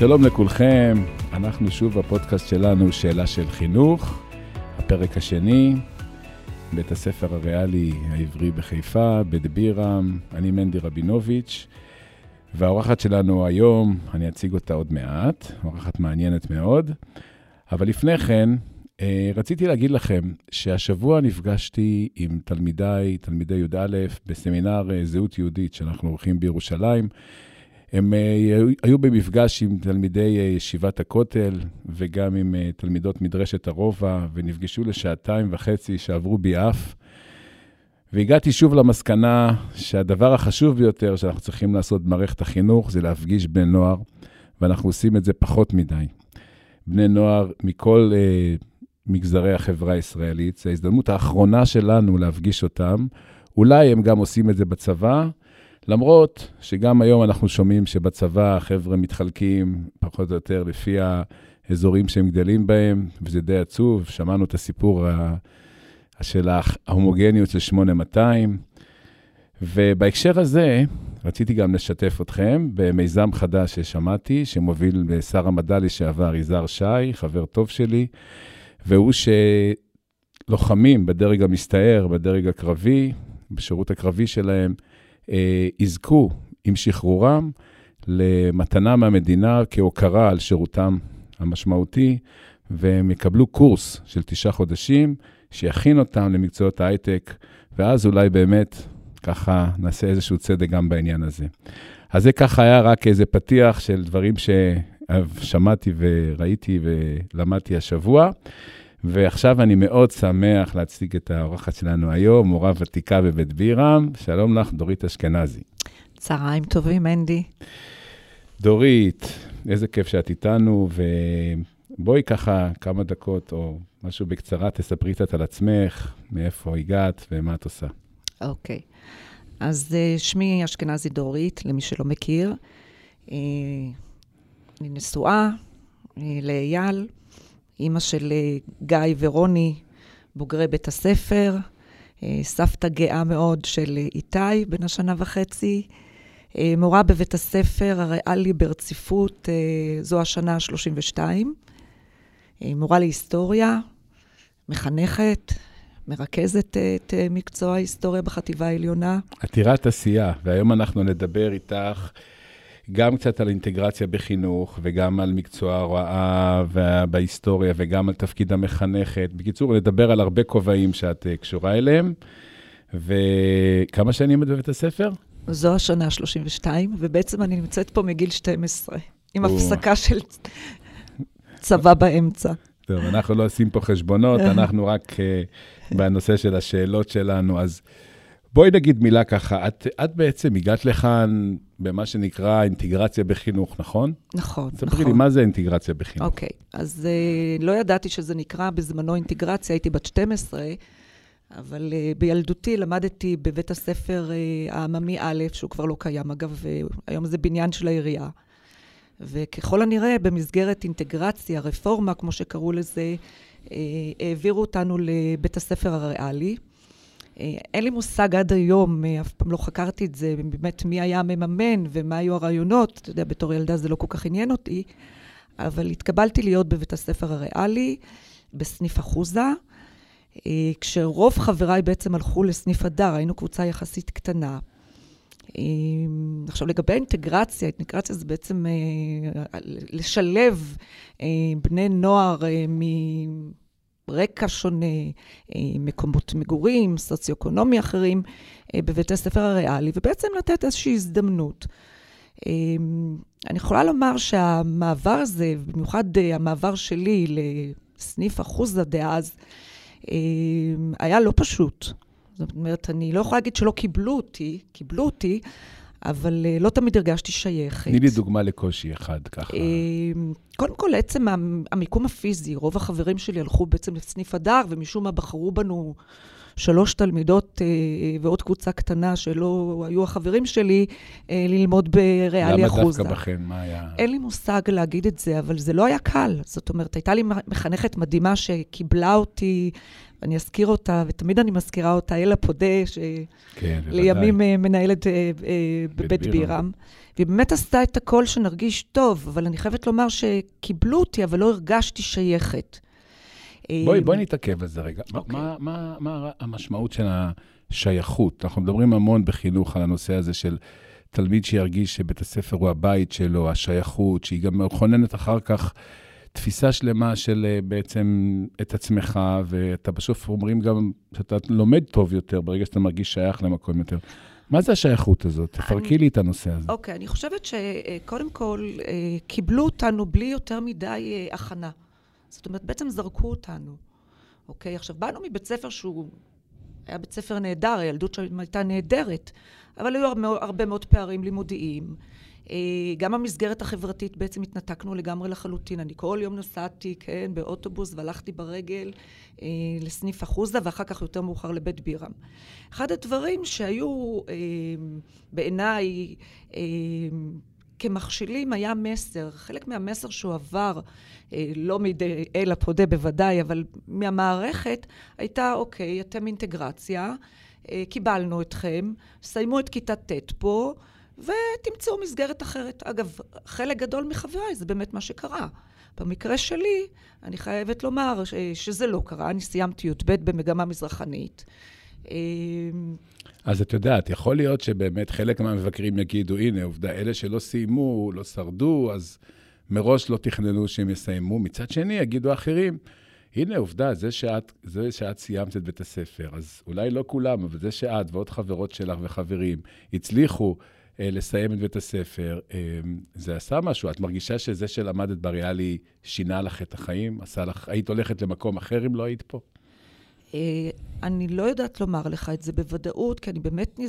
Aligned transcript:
שלום 0.00 0.24
לכולכם, 0.24 1.04
אנחנו 1.32 1.70
שוב 1.70 1.98
בפודקאסט 1.98 2.48
שלנו, 2.48 2.92
שאלה 2.92 3.26
של 3.26 3.46
חינוך, 3.46 4.22
הפרק 4.78 5.16
השני, 5.16 5.74
בית 6.72 6.92
הספר 6.92 7.34
הריאלי 7.34 7.92
העברי 8.10 8.50
בחיפה, 8.50 9.22
בית 9.22 9.46
בירם, 9.46 10.18
אני 10.34 10.50
מנדי 10.50 10.78
רבינוביץ', 10.78 11.66
והאורחת 12.54 13.00
שלנו 13.00 13.46
היום, 13.46 13.98
אני 14.14 14.28
אציג 14.28 14.52
אותה 14.52 14.74
עוד 14.74 14.92
מעט, 14.92 15.52
אורחת 15.64 16.00
מעניינת 16.00 16.50
מאוד, 16.50 16.90
אבל 17.72 17.88
לפני 17.88 18.18
כן, 18.18 18.50
אה, 19.00 19.30
רציתי 19.34 19.66
להגיד 19.66 19.90
לכם 19.90 20.32
שהשבוע 20.50 21.20
נפגשתי 21.20 22.08
עם 22.16 22.40
תלמידיי, 22.44 23.18
תלמידי 23.18 23.54
י"א, 23.54 24.06
בסמינר 24.26 24.90
אה, 24.90 25.04
זהות 25.04 25.38
יהודית 25.38 25.74
שאנחנו 25.74 26.08
עורכים 26.08 26.40
בירושלים. 26.40 27.08
הם 27.92 28.14
אה, 28.14 28.62
היו 28.82 28.98
במפגש 28.98 29.62
עם 29.62 29.78
תלמידי 29.78 30.54
ישיבת 30.56 31.00
הכותל 31.00 31.60
וגם 31.86 32.36
עם 32.36 32.54
תלמידות 32.76 33.22
מדרשת 33.22 33.68
הרובע, 33.68 34.26
ונפגשו 34.34 34.84
לשעתיים 34.84 35.48
וחצי 35.50 35.98
שעברו 35.98 36.38
בי 36.38 36.56
אף. 36.56 36.94
והגעתי 38.12 38.52
שוב 38.52 38.74
למסקנה 38.74 39.54
שהדבר 39.74 40.34
החשוב 40.34 40.76
ביותר 40.76 41.16
שאנחנו 41.16 41.40
צריכים 41.40 41.74
לעשות 41.74 42.04
במערכת 42.04 42.40
החינוך 42.40 42.90
זה 42.90 43.00
להפגיש 43.00 43.46
בני 43.46 43.64
נוער, 43.64 43.96
ואנחנו 44.60 44.88
עושים 44.88 45.16
את 45.16 45.24
זה 45.24 45.32
פחות 45.32 45.74
מדי. 45.74 46.06
בני 46.86 47.08
נוער 47.08 47.50
מכל 47.64 48.12
אה, 48.14 48.54
מגזרי 49.06 49.52
החברה 49.54 49.92
הישראלית. 49.92 50.58
זו 50.58 50.70
ההזדמנות 50.70 51.08
האחרונה 51.08 51.66
שלנו 51.66 52.18
להפגיש 52.18 52.62
אותם. 52.62 53.06
אולי 53.56 53.92
הם 53.92 54.02
גם 54.02 54.18
עושים 54.18 54.50
את 54.50 54.56
זה 54.56 54.64
בצבא, 54.64 55.28
למרות 55.88 56.50
שגם 56.60 57.02
היום 57.02 57.22
אנחנו 57.22 57.48
שומעים 57.48 57.86
שבצבא 57.86 58.56
החבר'ה 58.56 58.96
מתחלקים 58.96 59.84
פחות 59.98 60.30
או 60.30 60.34
יותר 60.34 60.62
לפי 60.62 60.96
האזורים 61.00 62.08
שהם 62.08 62.28
גדלים 62.28 62.66
בהם, 62.66 63.06
וזה 63.22 63.40
די 63.40 63.58
עצוב. 63.58 64.06
שמענו 64.08 64.44
את 64.44 64.54
הסיפור 64.54 65.06
של 66.22 66.48
ההומוגניות 66.48 67.50
של 67.50 67.58
8200. 67.58 68.58
ובהקשר 69.62 70.40
הזה, 70.40 70.84
רציתי 71.24 71.54
גם 71.54 71.74
לשתף 71.74 72.18
אתכם 72.20 72.68
במיזם 72.74 73.32
חדש 73.32 73.74
ששמעתי, 73.74 74.44
שמוביל 74.44 75.20
שר 75.20 75.48
המדע 75.48 75.78
לשעבר 75.78 76.34
יזהר 76.34 76.66
שי, 76.66 77.12
חבר 77.12 77.46
טוב 77.46 77.70
שלי, 77.70 78.06
והוא 78.86 79.12
שלוחמים 80.48 81.06
בדרג 81.06 81.42
המסתער, 81.42 82.06
בדרג 82.06 82.46
הקרבי, 82.46 83.12
בשירות 83.50 83.90
הקרבי 83.90 84.26
שלהם, 84.26 84.74
יזכו 85.78 86.30
עם 86.64 86.76
שחרורם 86.76 87.50
למתנה 88.06 88.96
מהמדינה 88.96 89.62
כהוקרה 89.70 90.28
על 90.28 90.38
שירותם 90.38 90.98
המשמעותי, 91.38 92.18
והם 92.70 93.10
יקבלו 93.10 93.46
קורס 93.46 94.00
של 94.04 94.22
תשעה 94.22 94.52
חודשים, 94.52 95.14
שיכין 95.50 95.98
אותם 95.98 96.32
למקצועות 96.32 96.80
ההייטק, 96.80 97.34
ואז 97.78 98.06
אולי 98.06 98.30
באמת 98.30 98.76
ככה 99.22 99.70
נעשה 99.78 100.06
איזשהו 100.06 100.38
צדק 100.38 100.68
גם 100.68 100.88
בעניין 100.88 101.22
הזה. 101.22 101.46
אז 102.12 102.22
זה 102.22 102.32
ככה 102.32 102.62
היה 102.62 102.80
רק 102.80 103.06
איזה 103.06 103.26
פתיח 103.26 103.80
של 103.80 104.04
דברים 104.04 104.34
ששמעתי 104.36 105.92
וראיתי 105.96 106.78
ולמדתי 106.82 107.76
השבוע. 107.76 108.30
ועכשיו 109.04 109.62
אני 109.62 109.74
מאוד 109.74 110.10
שמח 110.10 110.74
להציג 110.74 111.16
את 111.16 111.30
האורחת 111.30 111.74
שלנו 111.74 112.10
היום, 112.10 112.48
מורה 112.48 112.72
ותיקה 112.78 113.22
בבית 113.22 113.52
בירם. 113.52 114.08
שלום 114.16 114.58
לך, 114.58 114.72
דורית 114.72 115.04
אשכנזי. 115.04 115.60
צהריים 116.16 116.64
טובים, 116.64 117.06
אנדי. 117.06 117.42
דורית, 118.60 119.38
איזה 119.68 119.86
כיף 119.88 120.06
שאת 120.08 120.30
איתנו, 120.30 120.88
ובואי 121.98 122.22
ככה 122.22 122.70
כמה 122.80 123.02
דקות 123.02 123.52
או 123.52 123.78
משהו 124.02 124.26
בקצרה, 124.26 124.70
תספרי 124.70 125.14
קצת 125.14 125.34
על 125.34 125.42
עצמך, 125.42 126.12
מאיפה 126.32 126.76
הגעת 126.76 127.26
ומה 127.32 127.54
את 127.54 127.64
עושה. 127.64 127.86
אוקיי. 128.40 128.80
Okay. 128.84 128.90
אז 129.60 129.88
uh, 129.90 130.18
שמי 130.18 130.64
אשכנזי 130.64 131.08
דורית, 131.08 131.64
למי 131.64 131.80
שלא 131.80 132.04
מכיר. 132.04 132.54
Uh, 133.26 133.32
אני 134.80 134.88
נשואה 134.88 135.50
uh, 136.08 136.20
לאייל, 136.42 137.06
אימא 137.80 138.00
של 138.00 138.32
uh, 138.32 138.70
גיא 138.86 139.14
ורוני, 139.18 139.74
בוגרי 140.36 140.66
בית 140.66 140.88
הספר, 140.88 141.56
uh, 142.16 142.22
סבתא 142.42 142.88
גאה 142.88 143.24
מאוד 143.24 143.64
של 143.64 143.98
uh, 143.98 144.14
איתי, 144.14 144.64
בן 144.68 144.82
השנה 144.82 145.14
וחצי, 145.18 145.86
מורה 146.76 147.02
בבית 147.02 147.34
הספר 147.34 147.96
הריאלי 147.98 148.52
ברציפות, 148.52 149.48
זו 150.00 150.20
השנה 150.20 150.54
ה-32, 150.54 151.18
uh, 151.18 152.64
מורה 152.74 152.98
להיסטוריה, 152.98 153.78
מחנכת, 154.68 155.52
מרכזת 156.08 156.76
את 156.76 157.14
אה, 157.14 157.26
מקצוע 157.30 157.74
ההיסטוריה 157.74 158.22
בחטיבה 158.22 158.66
העליונה. 158.66 159.18
עתירת 159.40 159.86
עשייה, 159.86 160.32
והיום 160.44 160.72
אנחנו 160.72 161.02
נדבר 161.02 161.52
איתך 161.52 162.10
גם 162.92 163.16
קצת 163.16 163.40
על 163.40 163.48
אינטגרציה 163.48 164.06
בחינוך, 164.06 164.78
וגם 164.82 165.20
על 165.20 165.32
מקצוע 165.32 165.74
ההוראה 165.74 166.62
בהיסטוריה, 167.10 167.72
וגם 167.76 168.08
על 168.08 168.14
תפקיד 168.14 168.52
המחנכת. 168.52 169.30
בקיצור, 169.36 169.74
נדבר 169.74 170.10
על 170.10 170.20
הרבה 170.20 170.44
כובעים 170.44 170.92
שאת 170.92 171.26
אה, 171.26 171.36
קשורה 171.36 171.78
אליהם. 171.78 172.14
וכמה 172.94 174.12
שנים 174.12 174.42
את 174.42 174.48
בבית 174.48 174.68
הספר? 174.68 175.10
זו 175.46 175.74
השנה 175.74 176.04
ה-32, 176.04 176.66
ובעצם 176.98 177.42
אני 177.42 177.56
נמצאת 177.56 177.90
פה 177.90 178.02
מגיל 178.02 178.30
12, 178.30 178.98
עם 179.34 179.44
הפסקה 179.44 179.96
של 179.96 180.18
צבא 181.60 181.94
באמצע. 181.94 182.52
טוב, 182.86 182.98
אנחנו 183.04 183.34
לא 183.34 183.44
עושים 183.44 183.70
פה 183.70 183.80
חשבונות, 183.80 184.40
אנחנו 184.54 184.86
רק 184.86 185.12
uh, 185.12 185.96
בנושא 185.96 186.36
של 186.36 186.54
השאלות 186.54 187.08
שלנו. 187.08 187.60
אז 187.60 187.82
בואי 188.52 188.70
נגיד 188.70 189.02
מילה 189.02 189.24
ככה, 189.24 189.68
את, 189.68 189.86
את 190.04 190.16
בעצם 190.16 190.54
הגעת 190.54 190.84
לכאן 190.84 191.56
במה 191.78 192.06
שנקרא 192.06 192.62
אינטגרציה 192.62 193.24
בחינוך, 193.24 193.80
נכון? 193.80 194.12
נכון, 194.34 194.70
נכון. 194.74 194.88
ספרי 194.88 195.04
לי, 195.04 195.12
מה 195.12 195.30
זה 195.30 195.40
אינטגרציה 195.40 195.94
בחינוך? 195.94 196.28
אוקיי, 196.28 196.48
okay, 196.48 196.64
אז 196.72 197.08
uh, 197.60 197.62
לא 197.64 197.72
ידעתי 197.72 198.08
שזה 198.08 198.34
נקרא 198.34 198.70
בזמנו 198.70 199.14
אינטגרציה, 199.14 199.74
הייתי 199.74 199.90
בת 199.90 200.06
12, 200.06 200.64
אבל 201.56 201.92
uh, 201.92 202.18
בילדותי 202.18 202.76
למדתי 202.76 203.36
בבית 203.36 203.70
הספר 203.70 204.30
uh, 204.30 204.74
העממי 204.74 205.16
א', 205.20 205.44
שהוא 205.52 205.70
כבר 205.70 205.84
לא 205.84 205.96
קיים, 205.98 206.30
אגב, 206.30 206.62
uh, 206.62 206.94
היום 207.06 207.26
זה 207.26 207.38
בניין 207.38 207.72
של 207.72 207.88
העירייה. 207.88 208.28
וככל 209.20 209.82
הנראה, 209.82 210.16
במסגרת 210.22 210.84
אינטגרציה, 210.84 211.60
רפורמה, 211.60 212.14
כמו 212.14 212.32
שקראו 212.32 212.72
לזה, 212.72 213.14
אה, 213.72 213.76
העבירו 214.20 214.60
אותנו 214.60 214.98
לבית 214.98 215.56
הספר 215.56 215.94
הריאלי. 215.94 216.56
אה, 217.40 217.58
אין 217.74 217.84
לי 217.84 217.90
מושג 217.90 218.34
עד 218.34 218.52
היום, 218.52 219.04
אה, 219.04 219.20
אף 219.20 219.32
פעם 219.32 219.50
לא 219.50 219.56
חקרתי 219.56 220.04
את 220.04 220.14
זה, 220.14 220.34
באמת 220.44 220.84
מי 220.84 221.00
היה 221.00 221.20
המממן 221.20 221.84
ומה 221.90 222.16
היו 222.16 222.34
הרעיונות. 222.34 222.98
אתה 223.02 223.10
יודע, 223.10 223.24
בתור 223.24 223.54
ילדה 223.54 223.76
זה 223.76 223.88
לא 223.88 223.96
כל 223.96 224.06
כך 224.08 224.26
עניין 224.26 224.50
אותי, 224.50 224.82
אבל 225.58 225.90
התקבלתי 225.90 226.42
להיות 226.42 226.68
בבית 226.68 226.92
הספר 226.92 227.32
הריאלי, 227.32 227.96
בסניף 228.54 228.98
אחוזה, 228.98 229.46
כשרוב 230.80 231.38
חבריי 231.38 231.82
בעצם 231.82 232.14
הלכו 232.14 232.44
לסניף 232.44 232.84
הדר, 232.84 233.14
היינו 233.14 233.34
קבוצה 233.34 233.66
יחסית 233.66 234.10
קטנה. 234.10 234.58
עכשיו, 236.48 236.66
לגבי 236.66 236.92
אינטגרציה, 236.92 237.68
אינטגרציה 237.78 238.14
זה 238.14 238.24
בעצם 238.24 238.66
אה, 238.66 239.58
לשלב 239.92 240.76
אה, 241.20 241.26
בני 241.62 241.88
נוער 241.88 242.44
אה, 242.44 242.64
מרקע 244.10 244.48
שונה, 244.48 244.86
מקומות 245.78 246.34
מגורים, 246.34 246.98
סוציו-אקונומי 246.98 247.78
אחרים, 247.78 248.22
בבתי 248.76 249.14
הספר 249.14 249.40
הריאלי, 249.40 249.92
ובעצם 249.94 250.28
לתת 250.38 250.64
איזושהי 250.64 250.94
הזדמנות. 250.94 251.66
אני 252.46 253.56
יכולה 253.56 253.84
לומר 253.84 254.16
שהמעבר 254.16 255.10
הזה, 255.10 255.54
במיוחד 255.66 256.04
המעבר 256.18 256.74
שלי 256.74 257.26
לסניף 257.98 258.40
אחוזה 258.40 258.84
דאז, 258.84 259.32
היה 260.98 261.20
לא 261.20 261.32
פשוט. 261.36 261.86
זאת 262.38 262.52
אומרת, 262.56 262.90
אני 262.90 263.12
לא 263.12 263.20
יכולה 263.20 263.36
להגיד 263.36 263.56
שלא 263.56 263.70
קיבלו 263.70 264.12
אותי, 264.12 264.58
קיבלו 264.72 265.04
אותי, 265.04 265.40
אבל 266.04 266.46
uh, 266.46 266.62
לא 266.62 266.70
תמיד 266.70 266.96
הרגשתי 266.96 267.32
שייכת. 267.32 267.90
תני 267.90 268.00
לי 268.00 268.10
דוגמה 268.10 268.42
לקושי 268.42 268.92
אחד, 268.92 269.28
ככה. 269.28 269.52
Uh, 269.52 269.56
קודם 270.56 270.74
כל, 270.76 270.94
עצם 270.94 271.26
המיקום 271.72 272.06
הפיזי, 272.06 272.54
רוב 272.54 272.76
החברים 272.76 273.18
שלי 273.18 273.40
הלכו 273.40 273.66
בעצם 273.66 273.94
לסניף 273.94 274.34
הדר, 274.34 274.62
ומשום 274.68 275.04
מה 275.04 275.10
בחרו 275.10 275.52
בנו 275.52 275.94
שלוש 276.56 276.94
תלמידות 276.94 277.60
uh, 277.60 278.22
ועוד 278.24 278.42
קבוצה 278.42 278.72
קטנה 278.72 279.16
שלא 279.16 279.84
היו 279.88 280.02
החברים 280.02 280.46
שלי, 280.46 280.86
ללמוד 281.30 281.90
בריאלי 281.90 282.66
אחוזה. 282.66 283.02
למה 283.02 283.08
דווקא 283.08 283.22
בכן? 283.22 283.42
מה 283.42 283.60
היה? 283.60 283.88
אין 283.98 284.10
לי 284.10 284.18
מושג 284.18 284.60
להגיד 284.68 285.06
את 285.06 285.18
זה, 285.18 285.38
אבל 285.38 285.58
זה 285.58 285.72
לא 285.72 285.84
היה 285.84 285.98
קל. 285.98 286.40
זאת 286.44 286.68
אומרת, 286.68 286.94
הייתה 286.94 287.14
לי 287.14 287.22
מחנכת 287.48 287.96
מדהימה 287.96 288.36
שקיבלה 288.36 289.14
אותי 289.14 289.70
אני 290.22 290.36
אזכיר 290.36 290.66
אותה, 290.66 291.04
ותמיד 291.06 291.38
אני 291.38 291.50
מזכירה 291.50 291.92
אותה, 291.92 292.16
אלה 292.16 292.36
פודה, 292.36 292.86
שלימים 292.86 294.38
כן, 294.38 294.62
מנהלת 294.62 295.06
בבית 295.96 296.26
בירם. 296.26 296.70
והיא 297.16 297.26
באמת 297.26 297.52
עשתה 297.52 297.82
את 297.82 297.96
הכל 297.96 298.26
שנרגיש 298.26 298.82
טוב, 298.82 299.28
אבל 299.28 299.46
אני 299.46 299.56
חייבת 299.56 299.86
לומר 299.86 300.06
שקיבלו 300.08 301.00
אותי, 301.00 301.24
אבל 301.24 301.38
לא 301.38 301.50
הרגשתי 301.50 302.02
שייכת. 302.02 302.78
בואי, 303.84 304.00
בואי 304.00 304.16
נתעכב 304.16 304.62
על 304.62 304.68
זה 304.68 304.80
רגע. 304.80 305.02
Okay. 305.02 305.14
אוקיי. 305.14 305.40
מה, 305.40 305.56
מה, 305.58 305.96
מה 306.00 306.30
המשמעות 306.40 306.92
של 306.92 307.06
השייכות? 307.70 308.44
אנחנו 308.44 308.62
מדברים 308.62 308.92
המון 308.92 309.24
בחינוך 309.24 309.76
על 309.76 309.82
הנושא 309.82 310.14
הזה 310.14 310.34
של 310.34 310.56
תלמיד 311.10 311.44
שירגיש 311.44 311.96
שבית 311.96 312.20
הספר 312.20 312.56
הוא 312.56 312.68
הבית 312.68 313.12
שלו, 313.12 313.50
השייכות, 313.50 314.24
שהיא 314.24 314.42
גם 314.42 314.58
מכוננת 314.58 315.14
אחר 315.14 315.40
כך 315.40 315.72
תפיסה 316.32 316.72
שלמה 316.72 317.16
של 317.16 317.46
אה, 317.48 317.58
בעצם 317.64 318.46
את 318.60 318.74
עצמך, 318.74 319.20
ואתה 319.46 319.92
בסוף 319.92 320.28
אומרים 320.28 320.60
גם 320.60 320.92
שאתה 321.16 321.36
לומד 321.48 321.84
טוב 321.84 322.12
יותר 322.12 322.40
ברגע 322.40 322.66
שאתה 322.66 322.80
מרגיש 322.80 323.12
שייך 323.12 323.42
למקום 323.42 323.78
יותר. 323.78 323.98
מה 324.50 324.60
זה 324.60 324.72
השייכות 324.72 325.24
הזאת? 325.24 325.52
תפרקי 325.52 325.98
לי 325.98 326.08
את 326.08 326.18
הנושא 326.18 326.50
הזה. 326.50 326.72
אוקיי, 326.72 326.94
אני 326.94 327.06
חושבת 327.06 327.44
שקודם 327.44 328.30
כל, 328.30 328.70
אה, 328.86 329.16
קיבלו 329.26 329.64
אותנו 329.64 330.06
בלי 330.06 330.24
יותר 330.24 330.60
מדי 330.60 330.86
אה, 331.30 331.34
הכנה. 331.34 331.70
זאת 332.28 332.46
אומרת, 332.46 332.64
בעצם 332.64 332.88
זרקו 332.88 333.30
אותנו. 333.30 333.76
אוקיי? 334.48 334.76
עכשיו, 334.76 334.96
באנו 334.98 335.20
מבית 335.28 335.46
ספר 335.46 335.68
שהוא 335.68 336.08
היה 336.86 336.98
בית 336.98 337.12
ספר 337.12 337.38
נהדר, 337.38 337.78
הילדות 337.78 338.14
שם 338.14 338.40
הייתה 338.40 338.62
נהדרת, 338.62 339.30
אבל 339.78 339.96
היו 339.96 340.06
הרבה, 340.06 340.28
הרבה 340.28 340.66
מאוד 340.66 340.84
פערים 340.84 341.24
לימודיים. 341.24 341.94
אה, 342.50 342.56
גם 342.96 343.14
המסגרת 343.14 343.62
החברתית 343.62 344.16
בעצם 344.16 344.42
התנתקנו 344.42 344.94
לגמרי 344.94 345.28
לחלוטין. 345.28 345.80
אני 345.80 345.92
כל 345.96 346.18
יום 346.22 346.36
נסעתי, 346.36 346.94
כן, 347.00 347.30
באוטובוס 347.34 347.94
והלכתי 347.96 348.32
ברגל 348.32 348.92
אה, 349.42 349.48
לסניף 349.80 350.22
אחוזה 350.22 350.58
ואחר 350.62 350.84
כך 350.84 351.02
יותר 351.02 351.20
מאוחר 351.20 351.50
לבית 351.50 351.80
בירם. 351.80 352.12
אחד 352.72 352.92
הדברים 352.92 353.44
שהיו 353.44 354.20
אה, 354.28 354.34
בעיניי 355.32 356.14
אה, 356.54 356.60
כמכשילים 357.80 358.52
היה 358.52 358.74
מסר. 358.74 359.30
חלק 359.30 359.68
מהמסר 359.68 360.10
שהועבר, 360.10 360.80
אה, 361.32 361.52
לא 361.56 361.78
מידי 361.78 362.24
אל 362.36 362.52
הפודה 362.52 362.86
בוודאי, 362.86 363.40
אבל 363.40 363.64
מהמערכת, 363.88 364.86
הייתה, 365.18 365.54
אוקיי, 365.54 366.00
אתם 366.00 366.26
אינטגרציה, 366.26 367.14
אה, 367.70 367.82
קיבלנו 367.90 368.42
אתכם, 368.42 368.92
סיימו 369.22 369.60
את 369.60 369.68
כיתה 369.68 369.96
ט' 369.96 370.32
פה, 370.38 370.74
ותמצאו 371.20 372.00
מסגרת 372.02 372.42
אחרת. 372.42 372.82
אגב, 372.82 373.18
חלק 373.46 373.76
גדול 373.76 374.04
מחבריי 374.04 374.54
זה 374.54 374.64
באמת 374.64 374.94
מה 374.94 375.00
שקרה. 375.00 375.48
במקרה 376.00 376.38
שלי, 376.38 376.86
אני 377.22 377.36
חייבת 377.36 377.84
לומר 377.84 378.22
שזה 378.54 378.86
לא 378.86 379.02
קרה. 379.04 379.30
אני 379.30 379.40
סיימתי 379.40 379.88
י"ב 379.88 380.30
במגמה 380.30 380.64
מזרחנית. 380.64 381.44
אה, 382.10 382.16
אז 383.44 383.62
את 383.62 383.72
יודעת, 383.72 384.10
יכול 384.10 384.36
להיות 384.36 384.60
שבאמת 384.60 385.10
חלק 385.10 385.40
מהמבקרים 385.40 385.98
יגידו, 385.98 386.36
הנה, 386.36 386.64
עובדה, 386.64 386.90
אלה 386.90 387.14
שלא 387.14 387.38
סיימו, 387.38 388.12
לא 388.14 388.24
שרדו, 388.24 388.90
אז 388.94 389.18
מראש 389.70 390.10
לא 390.10 390.16
תכננו 390.16 390.68
שהם 390.68 390.90
יסיימו. 390.90 391.38
מצד 391.38 391.70
שני, 391.70 391.94
יגידו 391.94 392.32
אחרים, 392.32 392.78
הנה, 393.36 393.56
עובדה, 393.56 393.94
זה 393.94 394.10
שאת, 394.10 394.52
זה 394.62 394.92
שאת 394.92 395.18
סיימת 395.18 395.56
את 395.56 395.62
בית 395.62 395.80
הספר, 395.80 396.30
אז 396.32 396.62
אולי 396.66 396.90
לא 396.90 397.04
כולם, 397.06 397.44
אבל 397.44 397.58
זה 397.58 397.70
שאת 397.70 398.06
ועוד 398.12 398.30
חברות 398.30 398.72
שלך 398.72 398.98
וחברים 399.02 399.58
הצליחו 399.92 400.56
לסיים 401.02 401.52
את 401.52 401.58
בית 401.58 401.76
הספר, 401.76 402.40
אה, 402.54 402.80
זה 403.14 403.36
עשה 403.36 403.60
משהו. 403.60 403.90
את 403.90 404.00
מרגישה 404.00 404.38
שזה 404.38 404.68
שלמדת 404.68 405.18
בריאלי 405.18 405.78
שינה 406.02 406.42
לך 406.42 406.62
את 406.62 406.74
החיים? 406.74 407.20
עשה 407.20 407.44
לך, 407.44 407.68
היית 407.68 407.88
הולכת 407.88 408.22
למקום 408.22 408.56
אחר 408.56 408.86
אם 408.86 408.94
לא 408.94 409.02
היית 409.02 409.22
פה? 409.22 409.40
אה, 410.34 410.70
אני 411.02 411.28
לא 411.28 411.42
יודעת 411.42 411.80
לומר 411.80 412.02
לך 412.08 412.30
את 412.34 412.42
זה 412.42 412.52
בוודאות, 412.52 413.20
כי 413.20 413.30
אני 413.30 413.40
באמת 413.40 413.80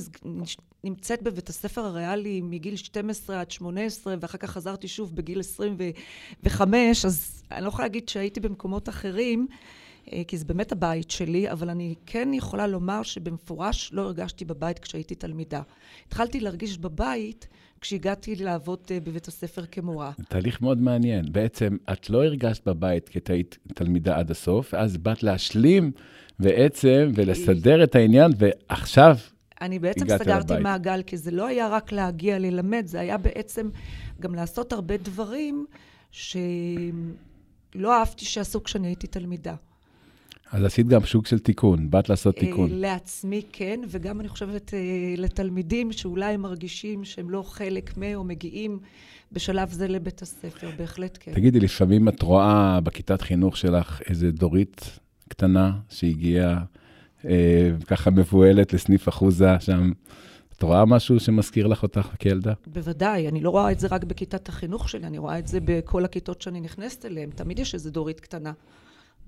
נמצאת 0.83 1.21
בבית 1.23 1.49
הספר 1.49 1.81
הריאלי 1.81 2.41
מגיל 2.41 2.75
12 2.75 3.41
עד 3.41 3.51
18, 3.51 4.15
ואחר 4.21 4.37
כך 4.37 4.49
חזרתי 4.49 4.87
שוב 4.87 5.15
בגיל 5.15 5.39
25, 5.39 7.05
אז 7.05 7.43
אני 7.51 7.63
לא 7.63 7.67
יכולה 7.67 7.85
להגיד 7.87 8.09
שהייתי 8.09 8.39
במקומות 8.39 8.89
אחרים, 8.89 9.47
אה, 9.51 9.55
כי 10.27 10.37
זה 10.37 10.45
באמת 10.45 10.71
הבית 10.71 11.11
שלי, 11.11 11.51
אבל 11.51 11.69
אני 11.69 11.95
כן 12.05 12.33
יכולה 12.33 12.67
לומר 12.67 13.03
שבמפורש 13.03 13.89
לא 13.93 14.01
הרגשתי 14.01 14.45
בבית 14.45 14.79
כשהייתי 14.79 15.15
תלמידה. 15.15 15.61
התחלתי 16.07 16.39
להרגיש 16.39 16.77
בבית 16.77 17.47
כשהגעתי 17.81 18.35
לעבוד 18.35 18.79
אה, 18.91 18.99
בבית 18.99 19.27
הספר 19.27 19.65
כמורה. 19.65 20.11
תהליך 20.29 20.61
מאוד 20.61 20.81
מעניין. 20.81 21.25
בעצם, 21.31 21.77
את 21.91 22.09
לא 22.09 22.23
הרגשת 22.23 22.67
בבית 22.67 23.09
כי 23.09 23.19
את 23.19 23.29
היית 23.29 23.57
תלמידה 23.73 24.17
עד 24.17 24.31
הסוף, 24.31 24.73
אז 24.73 24.97
באת 24.97 25.23
להשלים 25.23 25.91
בעצם 26.39 27.11
ולסדר 27.15 27.83
את 27.83 27.95
העניין, 27.95 28.31
ועכשיו 28.37 29.17
אני 29.61 29.79
בעצם 29.79 30.07
סגרתי 30.09 30.53
לבית. 30.53 30.63
מעגל, 30.63 31.03
כי 31.03 31.17
זה 31.17 31.31
לא 31.31 31.47
היה 31.47 31.67
רק 31.67 31.91
להגיע 31.91 32.39
ללמד, 32.39 32.83
זה 32.85 32.99
היה 32.99 33.17
בעצם 33.17 33.69
גם 34.19 34.35
לעשות 34.35 34.73
הרבה 34.73 34.97
דברים 34.97 35.65
שלא 36.11 37.93
אהבתי 37.99 38.25
שעשו 38.25 38.63
כשאני 38.63 38.87
הייתי 38.87 39.07
תלמידה. 39.07 39.55
אז 40.51 40.63
עשית 40.63 40.87
גם 40.87 41.05
שוק 41.05 41.27
של 41.27 41.39
תיקון, 41.39 41.89
באת 41.89 42.09
לעשות 42.09 42.35
אה, 42.35 42.39
תיקון. 42.39 42.69
לעצמי 42.71 43.41
כן, 43.51 43.79
וגם 43.87 44.19
אני 44.19 44.27
חושבת 44.27 44.73
אה, 44.73 44.79
לתלמידים 45.17 45.91
שאולי 45.91 46.37
מרגישים 46.37 47.03
שהם 47.03 47.29
לא 47.29 47.41
חלק 47.41 47.97
מ... 47.97 48.15
או 48.15 48.23
מגיעים 48.23 48.79
בשלב 49.31 49.71
זה 49.71 49.87
לבית 49.87 50.21
הספר, 50.21 50.69
בהחלט 50.77 51.17
כן. 51.21 51.33
תגידי, 51.33 51.59
לפעמים 51.59 52.09
את 52.09 52.21
רואה 52.21 52.79
בכיתת 52.81 53.21
חינוך 53.21 53.57
שלך 53.57 54.01
איזה 54.09 54.31
דורית 54.31 54.99
קטנה 55.29 55.71
שהגיעה 55.89 56.63
אה, 57.25 57.69
ככה 57.87 58.09
מבוהלת 58.09 58.73
לסניף 58.73 59.09
אחוזה 59.09 59.59
שם. 59.59 59.91
את 60.57 60.63
רואה 60.63 60.85
משהו 60.85 61.19
שמזכיר 61.19 61.67
לך 61.67 61.83
אותך 61.83 62.07
כילדה? 62.19 62.53
בוודאי, 62.67 63.27
אני 63.27 63.41
לא 63.41 63.49
רואה 63.49 63.71
את 63.71 63.79
זה 63.79 63.87
רק 63.91 64.03
בכיתת 64.03 64.49
החינוך 64.49 64.89
שלי, 64.89 65.07
אני 65.07 65.17
רואה 65.17 65.39
את 65.39 65.47
זה 65.47 65.59
בכל 65.65 66.05
הכיתות 66.05 66.41
שאני 66.41 66.61
נכנסת 66.61 67.05
אליהן. 67.05 67.29
תמיד 67.35 67.59
יש 67.59 67.73
איזו 67.73 67.89
דורית 67.89 68.19
קטנה. 68.19 68.51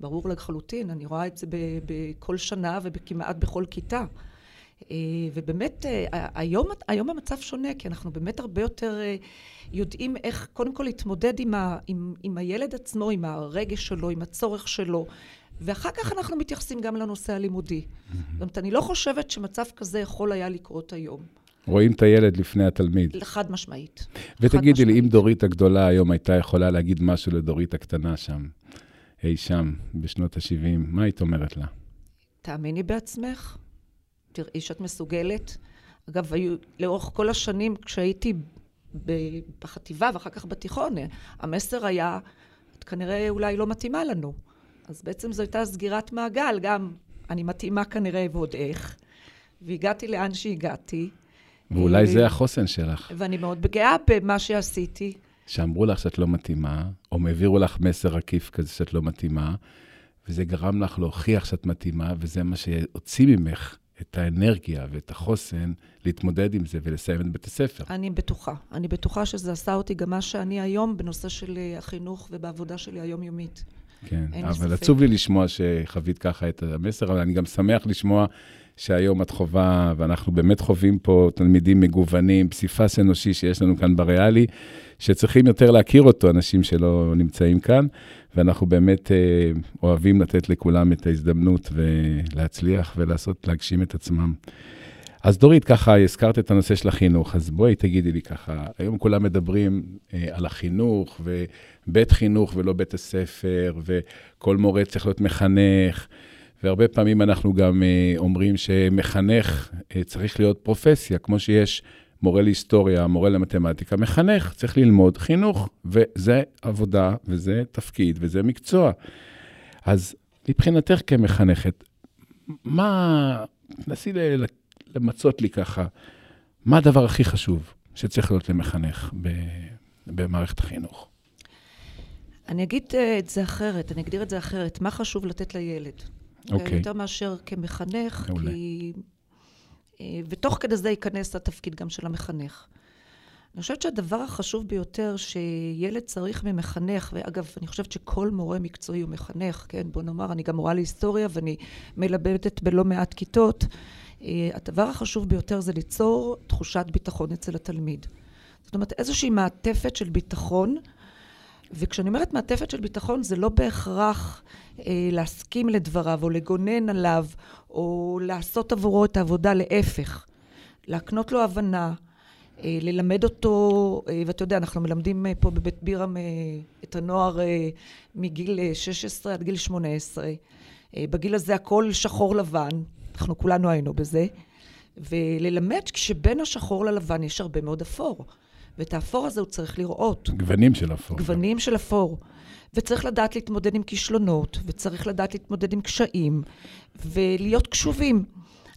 ברור 0.00 0.28
לחלוטין, 0.28 0.90
אני 0.90 1.06
רואה 1.06 1.26
את 1.26 1.36
זה 1.36 1.46
בכל 1.86 2.36
שנה 2.36 2.78
וכמעט 2.82 3.36
בכל 3.36 3.64
כיתה. 3.70 4.04
אה, 4.90 4.96
ובאמת, 5.34 5.86
אה, 5.86 6.26
היום, 6.34 6.66
היום 6.88 7.10
המצב 7.10 7.36
שונה, 7.38 7.68
כי 7.78 7.88
אנחנו 7.88 8.10
באמת 8.10 8.40
הרבה 8.40 8.62
יותר 8.62 9.00
אה, 9.00 9.16
יודעים 9.72 10.16
איך 10.24 10.48
קודם 10.52 10.74
כל 10.74 10.82
להתמודד 10.82 11.40
עם, 11.40 11.54
ה, 11.54 11.78
עם, 11.86 12.14
עם 12.22 12.38
הילד 12.38 12.74
עצמו, 12.74 13.10
עם 13.10 13.24
הרגש 13.24 13.86
שלו, 13.86 14.10
עם 14.10 14.22
הצורך 14.22 14.68
שלו, 14.68 15.06
ואחר 15.60 15.90
כך 15.90 16.12
אנחנו 16.12 16.36
מתייחסים 16.36 16.80
גם 16.80 16.96
לנושא 16.96 17.32
הלימודי. 17.32 17.84
זאת 18.12 18.40
אומרת, 18.40 18.58
אני 18.58 18.70
לא 18.70 18.80
חושבת 18.80 19.30
שמצב 19.30 19.64
כזה 19.76 20.00
יכול 20.00 20.32
היה 20.32 20.48
לקרות 20.48 20.92
היום. 20.92 21.20
רואים 21.66 21.92
את 21.92 22.02
הילד 22.02 22.36
לפני 22.36 22.66
התלמיד. 22.66 23.24
חד 23.24 23.50
משמעית. 23.50 24.06
ותגידי 24.40 24.84
לי, 24.84 25.00
אם 25.00 25.08
דורית 25.08 25.42
הגדולה 25.42 25.86
היום 25.86 26.10
הייתה 26.10 26.34
יכולה 26.34 26.70
להגיד 26.70 27.02
משהו 27.02 27.32
לדורית 27.32 27.74
הקטנה 27.74 28.16
שם, 28.16 28.46
אי 29.24 29.36
שם, 29.36 29.74
בשנות 29.94 30.36
ה-70, 30.36 30.78
מה 30.78 31.02
היית 31.02 31.20
אומרת 31.20 31.56
לה? 31.56 31.66
תאמיני 32.42 32.82
בעצמך, 32.82 33.56
תראי 34.32 34.60
שאת 34.60 34.80
מסוגלת. 34.80 35.56
אגב, 36.10 36.32
היו, 36.32 36.56
לאורך 36.80 37.02
כל 37.02 37.28
השנים, 37.28 37.76
כשהייתי 37.76 38.32
בחטיבה 39.60 40.10
ואחר 40.14 40.30
כך 40.30 40.44
בתיכון, 40.44 40.94
המסר 41.40 41.86
היה, 41.86 42.18
את 42.78 42.84
כנראה 42.84 43.28
אולי 43.28 43.56
לא 43.56 43.66
מתאימה 43.66 44.04
לנו. 44.04 44.32
אז 44.88 45.02
בעצם 45.02 45.32
זו 45.32 45.42
הייתה 45.42 45.64
סגירת 45.64 46.12
מעגל, 46.12 46.58
גם 46.62 46.92
אני 47.30 47.42
מתאימה 47.42 47.84
כנראה 47.84 48.26
ועוד 48.32 48.54
איך, 48.54 48.96
והגעתי 49.62 50.08
לאן 50.08 50.34
שהגעתי. 50.34 51.10
ואולי 51.70 52.06
זה 52.06 52.26
החוסן 52.26 52.66
שלך. 52.66 53.12
ואני 53.16 53.36
מאוד 53.36 53.66
גאה 53.66 53.96
במה 54.10 54.38
שעשיתי. 54.38 55.12
שאמרו 55.46 55.86
לך 55.86 55.98
שאת 55.98 56.18
לא 56.18 56.28
מתאימה, 56.28 56.90
או 57.12 57.18
העבירו 57.26 57.58
לך 57.58 57.80
מסר 57.80 58.16
עקיף 58.16 58.50
כזה 58.50 58.68
שאת 58.68 58.94
לא 58.94 59.02
מתאימה, 59.02 59.54
וזה 60.28 60.44
גרם 60.44 60.82
לך 60.82 60.98
להוכיח 60.98 61.44
שאת 61.44 61.66
מתאימה, 61.66 62.12
וזה 62.18 62.42
מה 62.42 62.56
שהוציא 62.56 63.26
ממך 63.26 63.76
את 64.00 64.18
האנרגיה 64.18 64.86
ואת 64.90 65.10
החוסן 65.10 65.72
להתמודד 66.04 66.54
עם 66.54 66.66
זה 66.66 66.78
ולסיים 66.82 67.20
את 67.20 67.32
בית 67.32 67.44
הספר. 67.44 67.84
אני 67.90 68.10
בטוחה. 68.10 68.54
אני 68.72 68.88
בטוחה 68.88 69.26
שזה 69.26 69.52
עשה 69.52 69.74
אותי 69.74 69.94
גם 69.94 70.10
מה 70.10 70.20
שאני 70.20 70.60
היום 70.60 70.96
בנושא 70.96 71.28
של 71.28 71.58
אה, 71.58 71.78
החינוך 71.78 72.28
ובעבודה 72.32 72.78
שלי 72.78 73.00
היומיומית. 73.00 73.64
כן, 74.04 74.24
אבל 74.42 74.72
עצוב 74.72 75.00
לי 75.00 75.08
לשמוע 75.08 75.46
שחווית 75.48 76.18
ככה 76.18 76.48
את 76.48 76.62
המסר, 76.62 77.06
אבל 77.06 77.18
אני 77.18 77.32
גם 77.32 77.46
שמח 77.46 77.86
לשמוע 77.86 78.26
שהיום 78.76 79.22
את 79.22 79.30
חווה, 79.30 79.94
ואנחנו 79.96 80.32
באמת 80.32 80.60
חווים 80.60 80.98
פה 80.98 81.30
תלמידים 81.34 81.80
מגוונים, 81.80 82.48
פסיפס 82.48 82.98
אנושי 82.98 83.34
שיש 83.34 83.62
לנו 83.62 83.76
כאן 83.76 83.96
בריאלי, 83.96 84.46
שצריכים 84.98 85.46
יותר 85.46 85.70
להכיר 85.70 86.02
אותו, 86.02 86.30
אנשים 86.30 86.62
שלא 86.62 87.12
נמצאים 87.16 87.60
כאן, 87.60 87.86
ואנחנו 88.36 88.66
באמת 88.66 89.12
אה, 89.12 89.16
אוהבים 89.82 90.20
לתת 90.20 90.48
לכולם 90.48 90.92
את 90.92 91.06
ההזדמנות 91.06 91.70
ולהצליח 91.72 92.94
ולעשות, 92.96 93.48
להגשים 93.48 93.82
את 93.82 93.94
עצמם. 93.94 94.32
אז 95.24 95.38
דורית, 95.38 95.64
ככה 95.64 95.98
הזכרת 95.98 96.38
את 96.38 96.50
הנושא 96.50 96.74
של 96.74 96.88
החינוך, 96.88 97.36
אז 97.36 97.50
בואי 97.50 97.74
תגידי 97.74 98.12
לי 98.12 98.22
ככה, 98.22 98.64
היום 98.78 98.98
כולם 98.98 99.22
מדברים 99.22 99.82
אה, 100.14 100.28
על 100.32 100.46
החינוך, 100.46 101.20
ובית 101.24 102.12
חינוך 102.12 102.52
ולא 102.56 102.72
בית 102.72 102.94
הספר, 102.94 103.74
וכל 103.84 104.56
מורה 104.56 104.84
צריך 104.84 105.06
להיות 105.06 105.20
מחנך, 105.20 106.06
והרבה 106.62 106.88
פעמים 106.88 107.22
אנחנו 107.22 107.52
גם 107.52 107.82
uh, 107.82 108.18
אומרים 108.18 108.56
שמחנך 108.56 109.70
uh, 109.72 110.04
צריך 110.04 110.40
להיות 110.40 110.58
פרופסיה, 110.62 111.18
כמו 111.18 111.38
שיש 111.38 111.82
מורה 112.22 112.42
להיסטוריה, 112.42 113.06
מורה 113.06 113.30
למתמטיקה, 113.30 113.96
מחנך, 113.96 114.52
צריך 114.54 114.78
ללמוד 114.78 115.18
חינוך, 115.18 115.68
וזה 115.84 116.42
עבודה, 116.62 117.14
וזה 117.28 117.62
תפקיד, 117.72 118.18
וזה 118.20 118.42
מקצוע. 118.42 118.92
אז 119.84 120.14
מבחינתך 120.48 121.00
כמחנכת, 121.06 121.84
מה, 122.64 123.44
תנסי 123.84 124.12
למצות 124.94 125.42
לי 125.42 125.50
ככה, 125.50 125.86
מה 126.64 126.78
הדבר 126.78 127.04
הכי 127.04 127.24
חשוב 127.24 127.74
שצריך 127.94 128.30
להיות 128.30 128.48
למחנך 128.48 129.14
במערכת 130.06 130.58
החינוך? 130.58 131.08
אני 132.48 132.62
אגיד 132.62 132.84
אה, 132.94 133.18
את 133.18 133.28
זה 133.28 133.42
אחרת, 133.42 133.92
אני 133.92 134.02
אגדיר 134.02 134.22
את 134.22 134.30
זה 134.30 134.38
אחרת. 134.38 134.80
מה 134.80 134.90
חשוב 134.90 135.26
לתת 135.26 135.54
לילד? 135.54 136.02
אוקיי. 136.52 136.76
יותר 136.78 136.92
מאשר 136.92 137.36
כמחנך, 137.46 138.28
מעולה. 138.28 138.50
כי... 138.50 138.92
אה, 140.00 140.20
ותוך 140.28 140.58
כדי 140.60 140.76
זה 140.76 140.90
ייכנס 140.90 141.36
התפקיד 141.36 141.74
גם 141.74 141.90
של 141.90 142.06
המחנך. 142.06 142.66
אני 143.54 143.60
חושבת 143.60 143.82
שהדבר 143.82 144.16
החשוב 144.16 144.68
ביותר 144.68 145.16
שילד 145.16 146.02
צריך 146.02 146.44
ממחנך, 146.44 147.10
ואגב, 147.12 147.50
אני 147.58 147.66
חושבת 147.66 147.92
שכל 147.92 148.30
מורה 148.30 148.58
מקצועי 148.58 149.00
הוא 149.00 149.10
מחנך, 149.10 149.66
כן? 149.68 149.86
בוא 149.92 150.02
נאמר, 150.02 150.32
אני 150.32 150.42
גם 150.42 150.56
מורה 150.56 150.74
להיסטוריה 150.74 151.28
ואני 151.30 151.56
מלמדת 151.96 152.62
בלא 152.62 152.84
מעט 152.84 153.14
כיתות. 153.14 153.64
אה, 154.24 154.50
הדבר 154.54 154.82
החשוב 154.82 155.28
ביותר 155.28 155.60
זה 155.60 155.72
ליצור 155.72 156.36
תחושת 156.46 156.86
ביטחון 156.92 157.32
אצל 157.32 157.54
התלמיד. 157.54 158.06
זאת 158.64 158.74
אומרת, 158.74 158.92
איזושהי 158.98 159.30
מעטפת 159.30 159.96
של 159.96 160.08
ביטחון, 160.08 160.76
וכשאני 161.72 162.08
אומרת 162.08 162.32
מעטפת 162.32 162.70
של 162.70 162.80
ביטחון, 162.80 163.22
זה 163.22 163.36
לא 163.36 163.48
בהכרח 163.48 164.42
אה, 164.78 165.08
להסכים 165.12 165.68
לדבריו, 165.68 166.20
או 166.22 166.30
לגונן 166.30 166.88
עליו, 166.88 167.26
או 167.70 168.18
לעשות 168.22 168.72
עבורו 168.72 169.04
את 169.04 169.16
העבודה, 169.16 169.54
להפך. 169.54 170.26
להקנות 170.86 171.32
לו 171.32 171.42
הבנה, 171.42 171.94
אה, 172.64 172.78
ללמד 172.82 173.24
אותו, 173.24 174.02
אה, 174.08 174.22
ואתה 174.26 174.42
יודע, 174.42 174.56
אנחנו 174.56 174.80
מלמדים 174.80 175.26
אה, 175.26 175.32
פה 175.40 175.50
בבית 175.50 175.82
בירם 175.82 176.16
את 176.84 176.96
הנוער 176.96 177.38
מגיל 178.14 178.74
16 178.74 179.34
עד 179.34 179.42
גיל 179.42 179.56
18. 179.56 180.32
בגיל 180.96 181.34
הזה 181.34 181.54
הכל 181.54 181.92
שחור 181.92 182.36
לבן, 182.36 182.68
אנחנו 183.14 183.38
כולנו 183.38 183.70
היינו 183.70 183.94
בזה, 183.94 184.26
וללמד 184.96 185.80
שבין 185.94 186.40
השחור 186.40 186.84
ללבן 186.84 187.22
יש 187.22 187.40
הרבה 187.40 187.60
מאוד 187.60 187.80
אפור. 187.80 188.24
ואת 188.78 188.94
האפור 188.94 189.26
הזה 189.26 189.40
הוא 189.40 189.48
צריך 189.48 189.78
לראות. 189.78 190.30
גוונים 190.36 190.74
של 190.74 190.92
אפור. 190.92 191.16
גוונים 191.16 191.58
של 191.58 191.74
אפור. 191.74 192.18
וצריך 192.74 193.04
לדעת 193.04 193.34
להתמודד 193.34 193.74
עם 193.74 193.82
כישלונות, 193.82 194.58
וצריך 194.66 195.06
לדעת 195.06 195.34
להתמודד 195.34 195.72
עם 195.72 195.80
קשיים, 195.80 196.42
ולהיות 197.06 197.66
קשובים. 197.66 198.24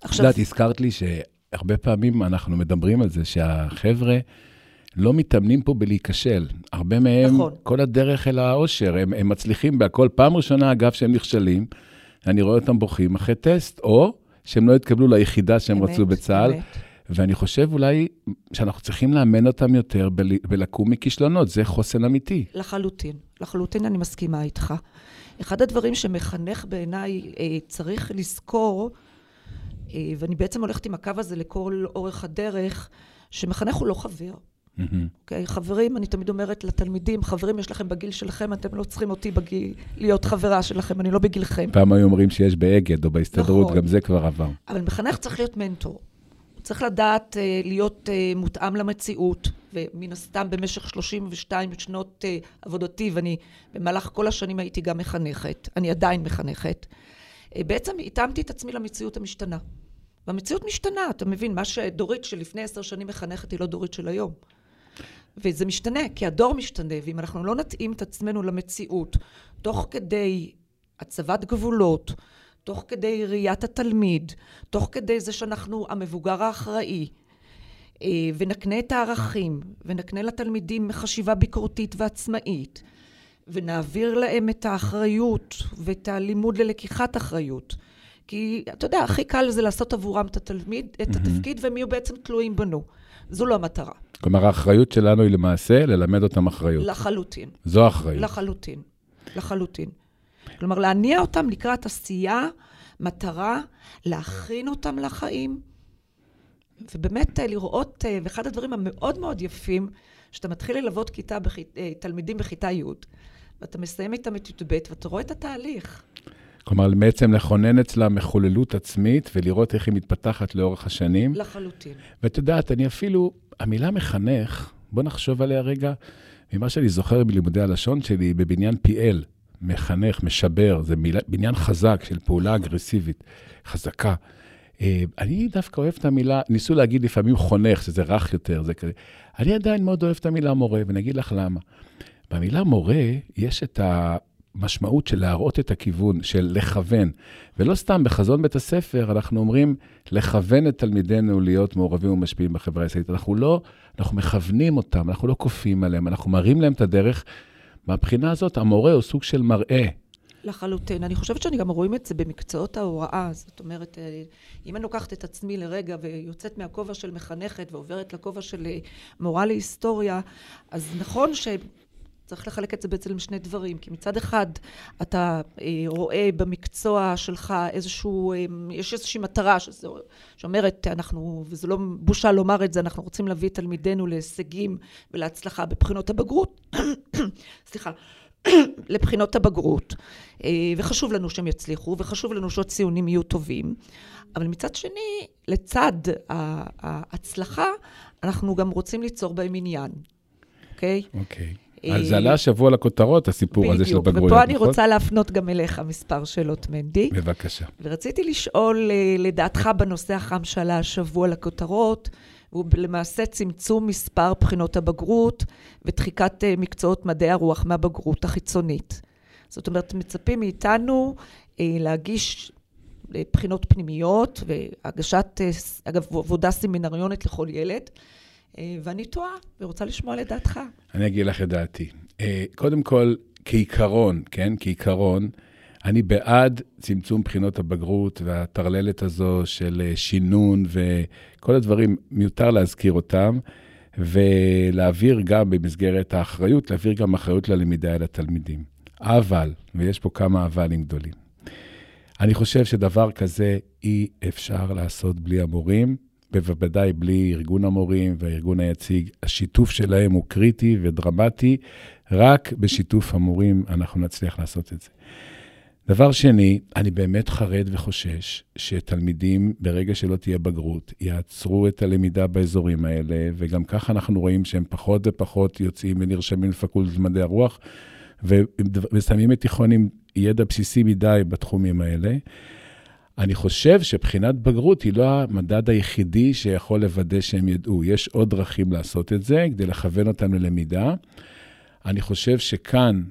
עכשיו... 0.01 0.25
את 0.25 0.29
יודעת, 0.29 0.37
הזכרת 0.39 0.81
לי 0.81 0.89
שהרבה 0.91 1.77
פעמים 1.77 2.23
אנחנו 2.23 2.57
מדברים 2.57 3.01
על 3.01 3.09
זה 3.09 3.25
שהחבר'ה 3.25 4.17
לא 4.95 5.13
מתאמנים 5.13 5.61
פה 5.61 5.73
בלהיכשל. 5.73 6.47
הרבה 6.73 6.99
מהם, 6.99 7.33
נכון. 7.33 7.53
כל 7.63 7.79
הדרך 7.79 8.27
אל 8.27 8.39
האושר, 8.39 8.97
הם, 8.97 9.13
הם 9.13 9.29
מצליחים 9.29 9.77
בהכל. 9.77 10.07
פעם 10.15 10.37
ראשונה, 10.37 10.71
אגב, 10.71 10.91
שהם 10.91 11.11
נכשלים, 11.11 11.65
אני 12.27 12.41
רואה 12.41 12.55
אותם 12.55 12.79
בוכים 12.79 13.15
אחרי 13.15 13.35
טסט, 13.35 13.79
או 13.83 14.13
שהם 14.47 14.67
לא 14.67 14.75
התקבלו 14.75 15.07
ליחידה 15.07 15.59
שהם 15.59 15.77
אמת, 15.77 15.89
רצו 15.89 16.05
בצה"ל. 16.05 16.53
אמת. 16.53 16.63
ואני 17.09 17.35
חושב 17.35 17.73
אולי 17.73 18.07
שאנחנו 18.53 18.81
צריכים 18.81 19.13
לאמן 19.13 19.47
אותם 19.47 19.75
יותר 19.75 20.09
בלקום 20.47 20.89
מכישלונות, 20.89 21.49
זה 21.49 21.65
חוסן 21.65 22.05
אמיתי. 22.05 22.45
לחלוטין, 22.53 23.15
לחלוטין 23.41 23.85
אני 23.85 23.97
מסכימה 23.97 24.43
איתך. 24.43 24.73
אחד 25.41 25.61
הדברים 25.61 25.95
שמחנך 25.95 26.65
בעיניי 26.69 27.21
אה, 27.39 27.57
צריך 27.67 28.11
לזכור, 28.15 28.91
אה, 29.93 30.11
ואני 30.17 30.35
בעצם 30.35 30.61
הולכת 30.61 30.85
עם 30.85 30.93
הקו 30.93 31.11
הזה 31.17 31.35
לכל 31.35 31.85
אורך 31.95 32.23
הדרך, 32.23 32.89
שמחנך 33.31 33.75
הוא 33.75 33.87
לא 33.87 33.93
חבר. 33.93 34.33
Mm-hmm. 34.79 34.83
אוקיי, 35.21 35.43
okay, 35.43 35.47
חברים, 35.47 35.97
אני 35.97 36.07
תמיד 36.07 36.29
אומרת 36.29 36.63
לתלמידים, 36.63 37.23
חברים, 37.23 37.59
יש 37.59 37.71
לכם 37.71 37.89
בגיל 37.89 38.11
שלכם, 38.11 38.53
אתם 38.53 38.75
לא 38.75 38.83
צריכים 38.83 39.09
אותי 39.09 39.31
בגיל, 39.31 39.73
להיות 39.97 40.25
חברה 40.25 40.63
שלכם, 40.63 41.01
אני 41.01 41.11
לא 41.11 41.19
בגילכם. 41.19 41.69
פעם 41.71 41.93
היו 41.93 42.05
אומרים 42.05 42.29
שיש 42.29 42.55
באגד 42.55 43.05
או 43.05 43.11
בהסתדרות, 43.11 43.65
נכון. 43.65 43.77
גם 43.77 43.87
זה 43.87 44.01
כבר 44.01 44.25
עבר. 44.25 44.49
אבל 44.69 44.81
מחנך 44.81 45.17
צריך 45.17 45.39
להיות 45.39 45.57
מנטור. 45.57 45.99
צריך 46.63 46.81
לדעת 46.81 47.37
uh, 47.39 47.67
להיות 47.67 48.09
uh, 48.09 48.37
מותאם 48.37 48.75
למציאות, 48.75 49.49
ומן 49.73 50.11
הסתם 50.11 50.49
במשך 50.49 50.89
32 50.89 51.69
שנות 51.77 52.25
uh, 52.25 52.47
עבודתי, 52.61 53.11
ואני 53.13 53.37
במהלך 53.73 54.09
כל 54.13 54.27
השנים 54.27 54.59
הייתי 54.59 54.81
גם 54.81 54.97
מחנכת, 54.97 55.69
אני 55.77 55.91
עדיין 55.91 56.23
מחנכת, 56.23 56.85
uh, 56.89 57.63
בעצם 57.67 57.91
התאמתי 58.05 58.41
את 58.41 58.49
עצמי 58.49 58.71
למציאות 58.71 59.17
המשתנה. 59.17 59.57
והמציאות 60.27 60.65
משתנה, 60.65 61.01
אתה 61.09 61.25
מבין, 61.25 61.55
מה 61.55 61.65
שדורית 61.65 62.23
שלפני 62.23 62.61
עשר 62.61 62.81
שנים 62.81 63.07
מחנכת 63.07 63.51
היא 63.51 63.59
לא 63.59 63.65
דורית 63.65 63.93
של 63.93 64.07
היום. 64.07 64.31
וזה 65.37 65.65
משתנה, 65.65 65.99
כי 66.15 66.25
הדור 66.25 66.53
משתנה, 66.53 66.95
ואם 67.03 67.19
אנחנו 67.19 67.43
לא 67.43 67.55
נתאים 67.55 67.91
את 67.91 68.01
עצמנו 68.01 68.43
למציאות, 68.43 69.17
תוך 69.61 69.87
כדי 69.91 70.51
הצבת 70.99 71.45
גבולות, 71.45 72.11
תוך 72.63 72.85
כדי 72.87 73.25
ראיית 73.25 73.63
התלמיד, 73.63 74.31
תוך 74.69 74.89
כדי 74.91 75.19
זה 75.19 75.31
שאנחנו 75.31 75.85
המבוגר 75.89 76.43
האחראי, 76.43 77.07
אה, 78.01 78.07
ונקנה 78.37 78.79
את 78.79 78.91
הערכים, 78.91 79.59
ונקנה 79.85 80.21
לתלמידים 80.21 80.91
חשיבה 80.91 81.35
ביקורתית 81.35 81.95
ועצמאית, 81.97 82.83
ונעביר 83.47 84.13
להם 84.13 84.49
את 84.49 84.65
האחריות 84.65 85.55
ואת 85.77 86.07
הלימוד 86.07 86.57
ללקיחת 86.57 87.17
אחריות. 87.17 87.75
כי 88.27 88.63
אתה 88.73 88.85
יודע, 88.85 88.99
הכי 88.99 89.23
קל 89.23 89.49
זה 89.49 89.61
לעשות 89.61 89.93
עבורם 89.93 90.25
את 90.25 90.37
התלמיד, 90.37 90.97
את 91.01 91.15
התפקיד, 91.15 91.59
והם 91.63 91.77
יהיו 91.77 91.87
בעצם 91.87 92.15
תלויים 92.23 92.55
בנו. 92.55 92.83
זו 93.29 93.45
לא 93.45 93.55
המטרה. 93.55 93.93
כלומר, 94.21 94.45
האחריות 94.45 94.91
שלנו 94.91 95.23
היא 95.23 95.31
למעשה 95.31 95.85
ללמד 95.85 96.23
אותם 96.23 96.47
אחריות. 96.47 96.85
לחלוטין. 96.85 97.49
זו 97.65 97.85
האחריות. 97.85 98.21
לחלוטין. 98.21 98.81
לחלוטין. 99.35 99.89
כלומר, 100.59 100.79
להניע 100.79 101.19
אותם 101.19 101.49
לקראת 101.49 101.85
עשייה, 101.85 102.47
מטרה, 102.99 103.61
להכין 104.05 104.67
אותם 104.67 104.99
לחיים, 104.99 105.61
ובאמת 106.95 107.39
אה, 107.39 107.47
לראות, 107.47 108.05
אה, 108.07 108.19
ואחד 108.23 108.47
הדברים 108.47 108.73
המאוד 108.73 109.19
מאוד 109.19 109.41
יפים, 109.41 109.89
שאתה 110.31 110.47
מתחיל 110.47 110.77
ללוות 110.77 111.09
כיתה, 111.09 111.39
בכ... 111.39 111.59
אה, 111.77 111.91
תלמידים 111.99 112.37
בכיתה 112.37 112.71
י', 112.71 112.83
ואתה 113.61 113.77
מסיים 113.77 114.13
איתם 114.13 114.35
את 114.35 114.49
י"ב, 114.49 114.73
ואתה 114.89 115.07
רואה 115.07 115.21
את 115.21 115.31
התהליך. 115.31 116.03
כלומר, 116.67 116.89
בעצם 116.89 117.33
לכונן 117.33 117.79
אצלה 117.79 118.09
מחוללות 118.09 118.75
עצמית 118.75 119.31
ולראות 119.35 119.73
איך 119.73 119.87
היא 119.87 119.95
מתפתחת 119.95 120.55
לאורך 120.55 120.85
השנים. 120.85 121.35
לחלוטין. 121.35 121.93
ואת 122.23 122.37
יודעת, 122.37 122.71
אני 122.71 122.87
אפילו, 122.87 123.31
המילה 123.59 123.91
מחנך, 123.91 124.71
בוא 124.91 125.03
נחשוב 125.03 125.41
עליה 125.41 125.61
רגע, 125.61 125.93
ממה 126.53 126.69
שאני 126.69 126.89
זוכר 126.89 127.23
בלימודי 127.23 127.61
הלשון 127.61 128.01
שלי, 128.01 128.33
בבניין 128.33 128.75
PL, 128.87 129.23
מחנך, 129.61 130.23
משבר, 130.23 130.81
זה 130.81 130.95
מילה, 130.95 131.19
בניין 131.27 131.55
חזק 131.55 132.03
של 132.03 132.19
פעולה 132.19 132.55
אגרסיבית, 132.55 133.23
חזקה. 133.65 134.15
אה, 134.81 135.03
אני 135.17 135.47
דווקא 135.47 135.81
אוהב 135.81 135.93
את 135.99 136.05
המילה, 136.05 136.41
ניסו 136.49 136.75
להגיד 136.75 137.03
לפעמים 137.03 137.35
חונך, 137.35 137.83
שזה 137.83 138.03
רך 138.03 138.33
יותר, 138.33 138.63
זה 138.63 138.73
כזה. 138.73 138.91
אני 139.39 139.53
עדיין 139.53 139.83
מאוד 139.83 140.03
אוהב 140.03 140.15
את 140.19 140.25
המילה 140.25 140.53
מורה, 140.53 140.81
ואני 140.87 140.99
אגיד 140.99 141.17
לך 141.17 141.33
למה. 141.37 141.59
במילה 142.31 142.63
מורה 142.63 143.11
יש 143.37 143.63
את 143.63 143.79
המשמעות 144.61 145.07
של 145.07 145.19
להראות 145.19 145.59
את 145.59 145.71
הכיוון, 145.71 146.23
של 146.23 146.49
לכוון. 146.51 147.11
ולא 147.59 147.75
סתם, 147.75 148.03
בחזון 148.03 148.41
בית 148.41 148.55
הספר 148.55 149.11
אנחנו 149.11 149.39
אומרים 149.39 149.75
לכוון 150.11 150.67
את 150.67 150.77
תלמידינו 150.77 151.39
להיות 151.39 151.75
מעורבים 151.75 152.11
ומשפיעים 152.11 152.53
בחברה 152.53 152.83
הישראלית. 152.83 153.09
אנחנו 153.09 153.35
לא, 153.35 153.61
אנחנו 153.99 154.17
מכוונים 154.17 154.77
אותם, 154.77 155.09
אנחנו 155.09 155.27
לא 155.27 155.35
כופים 155.39 155.83
עליהם, 155.83 156.07
אנחנו 156.07 156.31
מראים 156.31 156.61
להם 156.61 156.73
את 156.73 156.81
הדרך. 156.81 157.25
מהבחינה 157.87 158.31
הזאת, 158.31 158.57
המורה 158.57 158.91
הוא 158.91 159.01
סוג 159.01 159.23
של 159.23 159.41
מראה. 159.41 159.87
לחלוטין. 160.43 161.03
אני 161.03 161.15
חושבת 161.15 161.41
שאני 161.41 161.57
גם 161.57 161.69
רואים 161.69 161.95
את 161.95 162.05
זה 162.05 162.15
במקצועות 162.15 162.77
ההוראה. 162.77 163.29
זאת 163.33 163.59
אומרת, 163.59 163.97
אה, 163.97 164.23
אם 164.65 164.75
אני 164.75 164.83
לוקחת 164.83 165.13
את 165.13 165.23
עצמי 165.23 165.57
לרגע 165.57 165.95
ויוצאת 166.01 166.57
מהכובע 166.57 166.93
של 166.93 167.11
מחנכת 167.11 167.71
ועוברת 167.71 168.13
לכובע 168.13 168.41
של 168.41 168.65
אה, 168.65 168.77
מורה 169.19 169.45
להיסטוריה, 169.45 170.21
אז 170.71 170.87
נכון 170.99 171.33
ש... 171.33 171.47
צריך 172.27 172.47
לחלק 172.47 172.73
את 172.73 172.81
זה 172.81 172.87
בעצם 172.87 173.15
לשני 173.15 173.39
דברים, 173.39 173.77
כי 173.77 173.91
מצד 173.91 174.17
אחד 174.17 174.47
אתה 175.01 175.41
אה, 175.61 175.83
רואה 175.87 176.29
במקצוע 176.35 177.17
שלך 177.17 177.53
איזשהו, 177.71 178.33
אה, 178.33 178.45
יש 178.71 178.93
איזושהי 178.93 179.19
מטרה 179.19 179.59
שזה, 179.59 179.87
שאומרת, 180.37 180.87
אנחנו, 180.91 181.45
וזו 181.47 181.67
לא 181.67 181.77
בושה 181.99 182.31
לומר 182.31 182.65
את 182.65 182.73
זה, 182.73 182.79
אנחנו 182.79 183.03
רוצים 183.03 183.27
להביא 183.27 183.49
את 183.49 183.53
תלמידינו 183.53 184.07
להישגים 184.07 184.77
ולהצלחה 185.11 185.65
בבחינות 185.65 186.09
הבגרות, 186.09 186.61
סליחה, 187.71 187.91
לבחינות 188.95 189.35
הבגרות, 189.35 189.95
אה, 190.43 190.49
וחשוב 190.77 191.13
לנו 191.13 191.29
שהם 191.29 191.47
יצליחו, 191.47 191.95
וחשוב 191.99 192.33
לנו 192.33 192.49
שהציונים 192.49 193.07
יהיו 193.07 193.23
טובים, 193.23 193.75
אבל 194.35 194.47
מצד 194.47 194.75
שני, 194.75 195.27
לצד 195.47 195.93
ההצלחה, 196.29 197.67
אנחנו 198.23 198.55
גם 198.55 198.69
רוצים 198.69 199.01
ליצור 199.01 199.33
בהם 199.33 199.55
עניין, 199.55 199.91
אוקיי? 200.73 201.01
Okay? 201.05 201.19
אוקיי. 201.19 201.53
אז 201.91 202.07
זה 202.07 202.17
עלה 202.17 202.33
השבוע 202.33 202.71
לכותרות, 202.71 203.27
הסיפור 203.27 203.73
הזה 203.73 203.85
של 203.85 203.97
הבגרויות, 203.97 204.17
נכון? 204.25 204.37
ופה 204.37 204.43
אני 204.43 204.57
רוצה 204.57 204.87
להפנות 204.87 205.31
גם 205.31 205.49
אליך 205.49 205.79
מספר 205.79 206.23
שאלות, 206.23 206.67
מנדי. 206.69 207.09
בבקשה. 207.13 207.65
ורציתי 207.81 208.23
לשאול, 208.23 208.91
אה, 208.91 209.15
לדעתך, 209.19 209.69
בנושא 209.77 210.13
החם 210.13 210.43
שעלה 210.43 210.79
השבוע 210.79 211.27
לכותרות, 211.27 212.09
הוא 212.49 212.65
למעשה 212.77 213.25
צמצום 213.25 213.87
מספר 213.87 214.33
בחינות 214.41 214.77
הבגרות 214.77 215.45
ודחיקת 215.85 216.43
אה, 216.43 216.53
מקצועות 216.57 217.05
מדעי 217.05 217.29
הרוח 217.29 217.65
מהבגרות 217.65 218.25
החיצונית. 218.25 219.01
זאת 219.49 219.67
אומרת, 219.67 219.93
מצפים 219.93 220.39
מאיתנו 220.39 221.15
אה, 221.59 221.77
להגיש 221.79 222.51
בחינות 223.33 223.65
פנימיות 223.69 224.43
והגשת, 224.45 225.41
אגב, 225.85 226.05
עבודה 226.11 226.51
סמינריונית 226.51 227.25
לכל 227.25 227.47
ילד. 227.49 227.89
ואני 228.83 229.05
טועה, 229.05 229.31
ורוצה 229.61 229.85
לשמוע 229.85 230.15
לדעתך. 230.15 230.59
אני 230.95 231.07
אגיד 231.07 231.25
לך 231.25 231.41
את 231.41 231.49
דעתי. 231.49 231.89
אה, 232.21 232.45
קודם 232.55 232.83
כל, 232.83 233.15
כעיקרון, 233.45 234.23
כן? 234.31 234.53
כעיקרון, 234.59 235.29
אני 235.85 236.01
בעד 236.01 236.61
צמצום 236.81 237.21
בחינות 237.21 237.59
הבגרות 237.59 238.21
והטרללת 238.25 239.01
הזו 239.01 239.41
של 239.45 239.81
אה, 239.85 239.95
שינון 239.95 240.63
וכל 240.67 241.55
הדברים, 241.55 241.95
מיותר 242.11 242.51
להזכיר 242.51 242.93
אותם, 242.93 243.39
ולהעביר 243.97 245.21
גם 245.23 245.49
במסגרת 245.49 246.13
האחריות, 246.13 246.69
להעביר 246.69 246.93
גם 246.93 247.13
אחריות 247.13 247.49
ללמידה 247.49 247.95
אל 247.95 248.03
התלמידים. 248.03 248.63
אבל, 249.01 249.53
ויש 249.75 249.99
פה 249.99 250.09
כמה 250.13 250.45
אבלים 250.45 250.83
גדולים, 250.83 251.13
אני 252.19 252.33
חושב 252.33 252.65
שדבר 252.65 253.11
כזה 253.11 253.57
אי 253.83 254.07
אפשר 254.27 254.73
לעשות 254.73 255.19
בלי 255.19 255.41
המורים, 255.41 255.95
ובוודאי 256.33 256.93
בלי 256.93 257.33
ארגון 257.33 257.65
המורים 257.65 258.15
והארגון 258.19 258.59
היציג. 258.59 259.09
השיתוף 259.23 259.71
שלהם 259.71 260.11
הוא 260.11 260.23
קריטי 260.27 260.77
ודרמטי, 260.81 261.57
רק 262.11 262.53
בשיתוף 262.53 263.13
המורים 263.13 263.63
אנחנו 263.69 264.01
נצליח 264.01 264.39
לעשות 264.39 264.73
את 264.73 264.81
זה. 264.81 264.89
דבר 265.87 266.11
שני, 266.11 266.59
אני 266.75 266.91
באמת 266.91 267.29
חרד 267.29 267.69
וחושש 267.71 268.43
שתלמידים, 268.55 269.53
ברגע 269.59 269.95
שלא 269.95 270.15
תהיה 270.15 270.37
בגרות, 270.37 270.93
יעצרו 271.01 271.67
את 271.67 271.81
הלמידה 271.81 272.27
באזורים 272.27 272.85
האלה, 272.85 273.29
וגם 273.35 273.63
ככה 273.63 273.93
אנחנו 273.93 274.19
רואים 274.19 274.45
שהם 274.45 274.63
פחות 274.69 275.07
ופחות 275.07 275.59
יוצאים 275.59 275.97
ונרשמים 275.99 276.49
לפקולטת 276.49 276.97
מדעי 276.97 277.23
הרוח, 277.23 277.59
ומסיימים 278.23 279.31
את 279.31 279.41
תיכון 279.41 279.71
עם 279.71 279.89
ידע 280.15 280.43
בסיסי 280.43 280.83
מדי 280.83 281.21
בתחומים 281.27 281.81
האלה. 281.81 282.17
אני 283.17 283.35
חושב 283.35 283.81
שבחינת 283.81 284.35
בגרות 284.35 284.81
היא 284.81 284.93
לא 284.93 285.21
המדד 285.21 285.69
היחידי 285.69 286.33
שיכול 286.33 286.81
לוודא 286.81 287.21
שהם 287.21 287.47
ידעו. 287.47 287.83
יש 287.83 288.07
עוד 288.07 288.29
דרכים 288.29 288.71
לעשות 288.71 289.13
את 289.13 289.23
זה 289.23 289.45
כדי 289.51 289.65
לכוון 289.65 290.07
אותם 290.07 290.33
ללמידה. 290.33 290.93
אני 291.85 292.01
חושב 292.01 292.37
שכאן 292.37 293.03